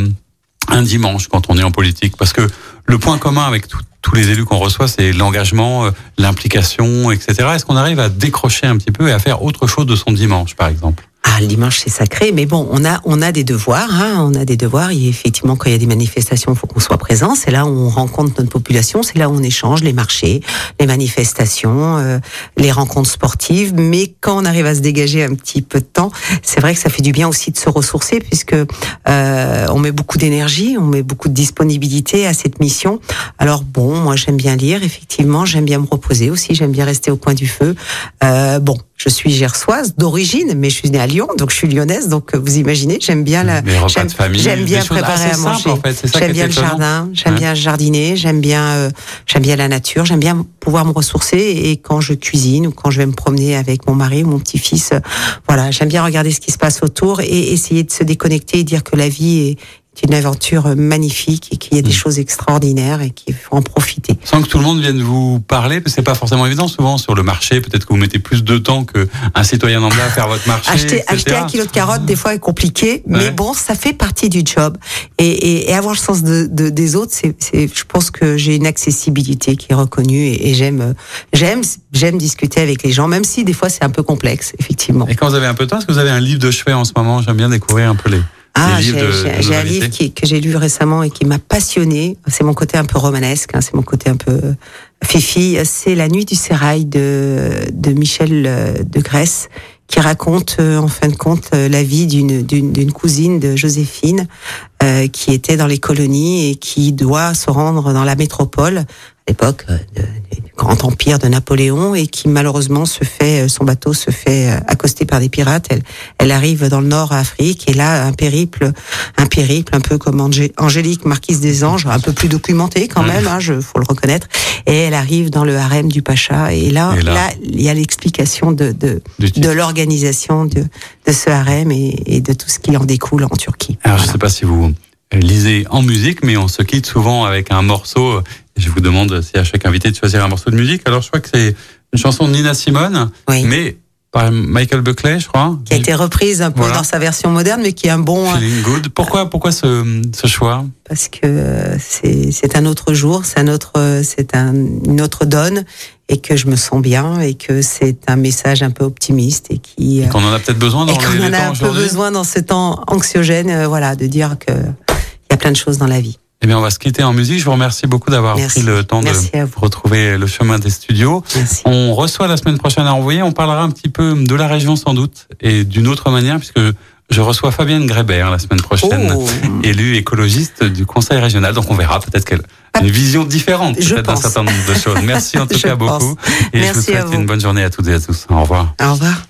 un 0.69 0.83
dimanche 0.83 1.29
quand 1.29 1.51
on 1.51 1.59
est 1.59 1.63
en 1.63 1.71
politique? 1.71 2.17
Parce 2.17 2.33
que 2.33 2.47
le 2.85 2.99
point 2.99 3.19
commun 3.19 3.45
avec 3.45 3.67
tous 4.03 4.15
les 4.15 4.31
élus 4.31 4.45
qu'on 4.45 4.59
reçoit, 4.59 4.89
c'est 4.89 5.13
l'engagement, 5.13 5.91
l'implication, 6.17 7.11
etc. 7.11 7.49
Est-ce 7.55 7.67
qu'on 7.67 7.77
arrive 7.77 8.01
à 8.01 8.09
décrocher 8.09 8.67
un 8.67 8.79
petit 8.79 8.93
peu 8.93 9.09
et 9.09 9.13
à 9.13 9.19
faire 9.19 9.43
autre 9.43 9.67
chose 9.67 9.87
de 9.87 9.97
son 9.97 10.13
dimanche, 10.13 10.55
par 10.55 10.69
exemple? 10.69 11.10
Ah, 11.23 11.39
le 11.39 11.47
dimanche 11.47 11.81
c'est 11.85 11.91
sacré, 11.91 12.33
mais 12.33 12.47
bon, 12.47 12.67
on 12.71 12.83
a 12.85 13.01
on 13.05 13.21
a 13.21 13.31
des 13.31 13.45
devoirs, 13.45 13.91
hein, 13.93 14.27
on 14.27 14.35
a 14.35 14.47
des 14.47 14.57
devoirs. 14.57 14.91
Et 14.91 15.07
effectivement, 15.07 15.55
quand 15.55 15.69
il 15.69 15.73
y 15.73 15.75
a 15.75 15.79
des 15.79 15.87
manifestations, 15.87 16.53
il 16.53 16.59
faut 16.59 16.67
qu'on 16.67 16.81
soit 16.81 16.97
présent. 16.97 17.35
C'est 17.35 17.51
là 17.51 17.67
où 17.67 17.69
on 17.69 17.91
rencontre 17.91 18.33
notre 18.39 18.51
population, 18.51 19.03
c'est 19.03 19.19
là 19.19 19.29
où 19.29 19.35
on 19.35 19.43
échange 19.43 19.83
les 19.83 19.93
marchés, 19.93 20.41
les 20.79 20.87
manifestations, 20.87 21.99
euh, 21.99 22.19
les 22.57 22.73
rencontres 22.73 23.11
sportives. 23.11 23.75
Mais 23.75 24.15
quand 24.21 24.43
on 24.43 24.47
arrive 24.47 24.65
à 24.65 24.75
se 24.75 24.81
dégager 24.81 25.23
un 25.23 25.35
petit 25.35 25.61
peu 25.61 25.81
de 25.81 25.85
temps, 25.85 26.11
c'est 26.43 26.61
vrai 26.61 26.75
que 26.75 26.81
ça 26.81 26.89
fait 26.89 27.03
du 27.03 27.13
bien 27.13 27.29
aussi 27.29 27.51
de 27.51 27.59
se 27.59 27.69
ressourcer, 27.69 28.21
puisque 28.21 28.55
euh, 28.55 29.67
on 29.71 29.79
met 29.79 29.93
beaucoup 29.93 30.17
d'énergie, 30.17 30.77
on 30.79 30.87
met 30.87 31.03
beaucoup 31.03 31.29
de 31.29 31.35
disponibilité 31.35 32.27
à 32.27 32.33
cette 32.33 32.61
mission. 32.61 32.99
Alors 33.39 33.63
bon, 33.63 33.95
moi 33.95 34.17
j'aime 34.17 34.37
bien 34.37 34.57
lire, 34.57 34.83
effectivement, 34.83 35.45
j'aime 35.45 35.67
bien 35.67 35.81
me 35.81 35.87
reposer 35.87 36.31
aussi, 36.31 36.55
j'aime 36.55 36.73
bien 36.73 36.87
rester 36.87 37.11
au 37.11 37.17
coin 37.17 37.35
du 37.35 37.47
feu. 37.47 37.77
Euh, 38.25 38.59
bon, 38.59 38.79
je 39.03 39.09
suis 39.09 39.31
gersoise 39.31 39.95
d'origine, 39.97 40.53
mais 40.57 40.69
je 40.69 40.75
suis 40.75 40.91
née 40.91 41.01
à 41.01 41.07
Lyon, 41.07 41.29
donc 41.39 41.49
je 41.49 41.57
suis 41.57 41.69
lyonnaise. 41.69 42.09
Donc 42.09 42.35
vous 42.35 42.59
imaginez, 42.59 42.99
j'aime 43.01 43.25
bien 43.25 43.43
la, 43.43 43.63
j'aime 44.35 44.65
bien 44.65 44.85
préparer 44.85 45.31
à 45.31 45.37
manger. 45.39 45.71
En 45.71 45.77
fait. 45.77 46.05
J'aime 46.19 46.33
bien 46.33 46.45
le 46.45 46.53
jardin, 46.53 47.09
j'aime 47.15 47.37
bien 47.37 47.55
jardiner, 47.55 48.17
j'aime 48.17 48.43
bien, 48.43 48.63
euh, 48.73 48.91
j'aime 49.25 49.43
bien 49.43 49.57
la 49.57 49.69
nature, 49.69 50.05
j'aime 50.05 50.21
bien 50.21 50.45
pouvoir 50.61 50.85
me 50.85 50.93
ressourcer. 50.93 51.39
Et 51.39 51.79
quand 51.79 52.03
je 52.03 52.13
cuisine 52.13 52.67
ou 52.67 52.73
quand 52.73 52.91
je 52.91 52.99
vais 52.99 53.07
me 53.07 53.13
promener 53.13 53.57
avec 53.57 53.87
mon 53.87 53.95
mari 53.95 54.23
ou 54.23 54.27
mon 54.27 54.39
petit-fils, 54.39 54.91
euh, 54.93 55.01
voilà, 55.49 55.71
j'aime 55.71 55.89
bien 55.89 56.05
regarder 56.05 56.31
ce 56.31 56.41
qui 56.41 56.53
se 56.53 56.59
passe 56.59 56.83
autour 56.83 57.23
et 57.23 57.53
essayer 57.53 57.85
de 57.85 57.91
se 57.91 58.05
déconnecter 58.05 58.59
et 58.59 58.65
dire 58.65 58.85
que 58.85 58.97
la 58.97 59.09
vie 59.09 59.49
est, 59.49 59.59
c'est 60.01 60.07
une 60.07 60.15
aventure 60.15 60.77
magnifique 60.77 61.49
et 61.53 61.57
qu'il 61.57 61.77
y 61.77 61.79
a 61.79 61.83
des 61.83 61.91
mmh. 61.91 61.93
choses 61.93 62.19
extraordinaires 62.19 63.03
et 63.03 63.11
qu'il 63.11 63.35
faut 63.35 63.57
en 63.57 63.63
profiter. 63.63 64.15
Sans 64.25 64.41
que 64.43 64.49
tout 64.49 64.59
le 64.59 64.65
monde 64.65 64.81
vienne 64.81 65.03
vous 65.03 65.41
parler, 65.41 65.83
c'est 65.87 66.03
pas 66.03 66.15
forcément 66.15 66.47
évident 66.47 66.69
souvent 66.69 66.97
sur 66.97 67.15
le 67.15 67.23
marché. 67.23 67.61
Peut-être 67.61 67.85
que 67.85 67.93
vous 67.93 67.99
mettez 67.99 68.19
plus 68.19 68.43
de 68.43 68.59
temps 68.59 68.85
qu'un 68.85 69.43
citoyen 69.43 69.81
lambda 69.81 70.05
à 70.05 70.09
faire 70.09 70.29
votre 70.29 70.47
marché. 70.49 70.71
acheter, 70.73 71.03
acheter, 71.07 71.35
un 71.35 71.47
kilo 71.47 71.65
de 71.65 71.71
carottes 71.71 72.05
des 72.05 72.17
fois 72.17 72.35
est 72.35 72.39
compliqué, 72.39 73.03
mais 73.07 73.31
bon, 73.31 73.53
ça 73.53 73.75
fait 73.75 73.93
partie 73.93 74.29
du 74.29 74.43
job. 74.45 74.79
Et, 75.19 75.27
et, 75.27 75.71
et 75.71 75.75
avoir 75.75 75.93
le 75.93 75.99
sens 75.99 76.23
de, 76.23 76.47
de 76.51 76.71
des 76.71 76.97
autres, 76.97 77.13
c'est, 77.13 77.37
je 77.53 77.85
pense 77.87 78.11
que 78.11 78.37
j'ai 78.37 78.57
une 78.57 78.67
accessibilité 78.67 79.57
qui 79.57 79.73
est 79.73 79.75
reconnue 79.75 80.27
et, 80.27 80.51
et 80.51 80.55
j'aime, 80.55 80.95
j'aime, 81.33 81.63
j'aime 81.93 82.17
discuter 82.17 82.61
avec 82.61 82.83
les 82.83 82.93
gens, 82.93 83.09
même 83.09 83.25
si 83.25 83.45
des 83.45 83.53
fois 83.53 83.69
c'est 83.69 83.85
un 83.85 83.91
peu 83.91 84.03
complexe, 84.03 84.53
effectivement. 84.59 85.07
Et 85.09 85.15
quand 85.15 85.29
vous 85.29 85.35
avez 85.35 85.47
un 85.47 85.55
peu 85.55 85.65
de 85.65 85.71
temps, 85.71 85.79
est-ce 85.79 85.87
que 85.87 85.93
vous 85.93 85.99
avez 85.99 86.11
un 86.11 86.21
livre 86.21 86.41
de 86.41 86.51
chevet 86.51 86.73
en 86.73 86.85
ce 86.85 86.93
moment? 86.97 87.21
J'aime 87.23 87.37
bien 87.37 87.51
découvrir 87.51 87.91
un 87.91 87.97
peu 87.97 88.09
les 88.09 88.21
ah, 88.55 88.81
j'ai 88.81 89.57
un 89.57 89.63
livre 89.63 89.87
qui, 89.89 90.13
que 90.13 90.27
j'ai 90.27 90.41
lu 90.41 90.57
récemment 90.57 91.03
et 91.03 91.11
qui 91.11 91.25
m'a 91.25 91.39
passionné. 91.39 92.17
C'est 92.27 92.45
mon 92.45 92.55
côté 92.55 92.77
un 92.79 92.85
peu 92.85 92.99
romanesque, 92.99 93.51
hein, 93.55 93.61
c'est 93.61 93.75
mon 93.75 93.83
côté 93.83 94.11
un 94.11 94.17
peu 94.17 94.33
euh, 94.33 94.53
fifi. 95.05 95.57
C'est 95.65 95.95
La 95.95 96.09
nuit 96.09 96.25
du 96.25 96.35
sérail 96.35 96.85
de, 96.85 97.67
de 97.73 97.91
Michel 97.93 98.45
euh, 98.47 98.83
de 98.83 99.01
Grèce, 99.01 99.49
qui 99.87 100.01
raconte 100.01 100.57
euh, 100.61 100.79
en 100.79 100.89
fin 100.89 101.09
de 101.09 101.17
compte 101.17 101.51
la 101.53 101.83
vie 101.83 102.07
d'une 102.07 102.43
d'une 102.43 102.93
cousine 102.93 103.41
de 103.41 103.57
Joséphine 103.57 104.27
euh, 104.83 105.09
qui 105.09 105.35
était 105.35 105.59
dans 105.59 105.67
les 105.67 105.77
colonies 105.77 106.51
et 106.51 106.55
qui 106.55 106.93
doit 106.93 107.35
se 107.35 107.51
rendre 107.51 107.93
dans 107.93 108.05
la 108.05 108.17
métropole 108.17 108.87
l'époque 109.31 109.65
du 110.33 110.53
grand 110.57 110.85
empire 110.85 111.21
de 111.21 111.29
Napoléon 111.29 111.95
et 111.95 112.09
qui 112.09 112.29
malheureusement 112.29 112.85
se 112.85 113.05
fait 113.05 113.49
son 113.49 113.65
bateau 113.65 113.95
se 113.95 114.11
fait 114.11 114.49
accoster 114.67 115.05
par 115.05 115.21
des 115.21 115.29
pirates. 115.29 115.67
Elle, 115.71 115.83
elle 116.19 116.33
arrive 116.33 116.69
dans 116.69 116.81
le 116.81 116.89
nord 116.89 117.13
Afrique 117.13 117.69
et 117.71 117.73
là 117.73 118.05
un 118.07 118.13
périple 118.13 118.73
un 119.17 119.27
périple 119.27 119.75
un 119.77 119.81
peu 119.81 119.99
comme 119.99 120.21
Angélique 120.21 121.05
marquise 121.05 121.41
des 121.41 121.63
anges 121.63 121.87
un 121.87 122.01
peu 122.01 122.13
plus 122.13 122.29
documenté 122.29 122.89
quand 122.89 123.05
même 123.05 123.29
hein, 123.29 123.39
je 123.39 123.61
faut 123.61 123.79
le 123.79 123.87
reconnaître 123.89 124.27
et 124.67 124.75
elle 124.75 124.95
arrive 124.95 125.31
dans 125.31 125.45
le 125.45 125.57
harem 125.57 125.89
du 125.89 126.03
pacha 126.03 126.53
et 126.53 126.71
là 126.71 126.95
et 126.99 127.03
là, 127.03 127.15
là, 127.15 127.31
il 127.43 127.63
y 127.63 127.69
a 127.69 127.75
l'explication 127.75 128.51
de 128.51 128.73
de, 128.73 129.01
de 129.21 129.49
l'organisation 129.49 130.45
de 130.45 130.65
de 131.07 131.13
ce 131.13 131.31
harem 131.31 131.71
et, 131.71 132.03
et, 132.07 132.21
de 132.21 132.33
tout 132.33 132.49
ce 132.49 132.59
qui 132.59 132.77
en 132.77 132.85
découle 132.85 133.25
en 133.25 133.37
Turquie. 133.37 133.79
Alors 133.85 133.97
voilà. 133.97 134.07
je 134.07 134.13
sais 134.13 134.19
pas 134.19 134.29
si 134.29 134.45
vous 134.45 134.75
lisez 135.13 135.67
en 135.71 135.83
musique, 135.83 136.23
mais 136.25 136.37
on 136.37 136.49
se 136.49 136.63
quitte 136.63 136.87
souvent 136.87 137.25
avec 137.25 137.51
un 137.51 137.63
morceau. 137.63 138.23
Je 138.57 138.69
vous 138.69 138.81
demande 138.81 139.21
si 139.23 139.37
à 139.39 139.45
chaque 139.45 139.65
invité 139.67 139.91
de 139.91 139.97
choisir 139.97 140.25
un 140.25 140.29
morceau 140.29 140.51
de 140.51 140.57
musique. 140.57 140.83
Alors 140.87 141.03
je 141.03 141.09
crois 141.09 141.21
que 141.21 141.29
c'est 141.33 141.55
une 141.93 141.99
chanson 141.99 142.27
de 142.27 142.33
Nina 142.33 142.55
Simone, 142.55 143.11
oui. 143.29 143.45
mais 143.45 143.77
par 144.13 144.33
Michael 144.33 144.81
Buckley, 144.81 145.21
je 145.21 145.29
crois. 145.29 145.57
Qui 145.65 145.75
a 145.75 145.77
été 145.77 145.95
reprise 145.95 146.43
un 146.43 146.51
peu 146.51 146.63
voilà. 146.63 146.79
dans 146.79 146.83
sa 146.83 146.99
version 146.99 147.31
moderne, 147.31 147.61
mais 147.63 147.73
qui 147.73 147.87
est 147.87 147.91
un 147.91 147.99
bon. 147.99 148.29
Feeling 148.35 148.63
good. 148.63 148.89
Pourquoi, 148.89 149.31
pourquoi 149.31 149.53
ce, 149.53 150.03
ce 150.13 150.27
choix? 150.27 150.65
Parce 150.89 151.09
que 151.09 151.77
c'est 151.79 152.57
un 152.57 152.67
autre 152.67 152.93
jour, 152.93 153.25
c'est 153.25 153.39
un 153.39 153.47
autre, 153.47 154.01
c'est 154.03 154.35
un, 154.35 154.53
une 154.53 155.01
autre 155.01 155.27
donne, 155.27 155.65
et 156.09 156.19
que 156.19 156.37
je 156.37 156.49
me 156.49 156.57
sens 156.57 156.83
bien, 156.83 157.21
et 157.21 157.35
que 157.35 157.63
c'est 157.63 157.99
un 158.09 158.17
message 158.17 158.65
un 158.65 158.71
peu 158.71 158.85
optimiste 158.85 159.47
et 159.51 159.59
qui. 159.59 160.03
Qu'on 160.11 160.25
en 160.25 160.33
a 160.33 160.41
peut-être 160.41 160.59
besoin 160.59 160.87
dans 160.87 160.93
et 160.93 160.97
qu'on 160.97 161.29
en 161.29 161.33
a 161.33 161.51
un 161.51 161.53
peu 161.53 161.71
besoin 161.71 162.11
dans 162.11 162.25
ce 162.25 162.41
temps 162.41 162.83
anxiogène, 162.89 163.51
euh, 163.51 163.69
voilà, 163.69 163.95
de 163.95 164.07
dire 164.07 164.37
que 164.45 164.53
il 164.53 165.31
y 165.31 165.35
a 165.35 165.37
plein 165.37 165.53
de 165.53 165.57
choses 165.57 165.79
dans 165.79 165.87
la 165.87 166.01
vie. 166.01 166.19
Eh 166.43 166.47
bien, 166.47 166.57
on 166.57 166.63
va 166.63 166.71
se 166.71 166.79
quitter 166.79 167.03
en 167.03 167.13
musique. 167.13 167.39
Je 167.39 167.45
vous 167.45 167.53
remercie 167.53 167.87
beaucoup 167.87 168.11
d'avoir 168.11 168.37
pris 168.37 168.63
le 168.63 168.83
temps 168.83 169.03
Merci 169.03 169.31
de 169.35 169.47
retrouver 169.57 170.17
le 170.17 170.27
chemin 170.27 170.59
des 170.59 170.71
studios. 170.71 171.23
Merci. 171.37 171.63
On 171.67 171.95
reçoit 171.95 172.29
la 172.29 172.39
semaine 172.39 172.57
prochaine 172.57 172.87
à 172.87 172.95
envoyer. 172.95 173.23
On 173.23 173.33
parlera 173.33 173.63
un 173.63 173.71
petit 173.71 173.91
peu 173.91 174.15
de 174.15 174.35
la 174.35 174.49
région 174.49 174.75
sans 174.75 174.95
doute 174.95 175.29
et 175.41 175.65
d'une 175.65 175.87
autre 175.87 176.11
manière 176.11 176.39
puisque 176.39 176.61
je 177.11 177.21
reçois 177.21 177.51
Fabienne 177.51 177.87
Grébert 177.87 178.31
la 178.31 178.39
semaine 178.39 178.61
prochaine, 178.61 179.13
oh. 179.15 179.29
élue 179.65 179.97
écologiste 179.97 180.65
du 180.65 180.87
Conseil 180.87 181.19
régional. 181.19 181.53
Donc 181.55 181.71
on 181.71 181.75
verra 181.75 182.01
peut-être 182.01 182.25
qu'elle 182.25 182.43
a 182.73 182.81
une 182.81 182.91
vision 182.91 183.25
différente 183.25 183.79
d'un 183.79 184.17
certain 184.17 184.45
nombre 184.45 184.67
de 184.69 184.75
choses. 184.75 184.99
Merci 185.03 185.39
en 185.39 185.47
tout 185.49 185.59
cas 185.59 185.77
pense. 185.77 186.01
beaucoup. 186.01 186.17
Et 186.53 186.61
Merci 186.61 186.73
je 186.73 186.79
vous 186.79 186.83
souhaite 186.83 187.15
une 187.15 187.27
bonne 187.27 187.41
journée 187.41 187.65
à 187.65 187.71
toutes 187.71 187.89
et 187.89 187.95
à 187.95 188.01
tous. 188.01 188.27
Au 188.31 188.41
revoir. 188.41 188.75
Au 188.81 188.93
revoir. 188.93 189.30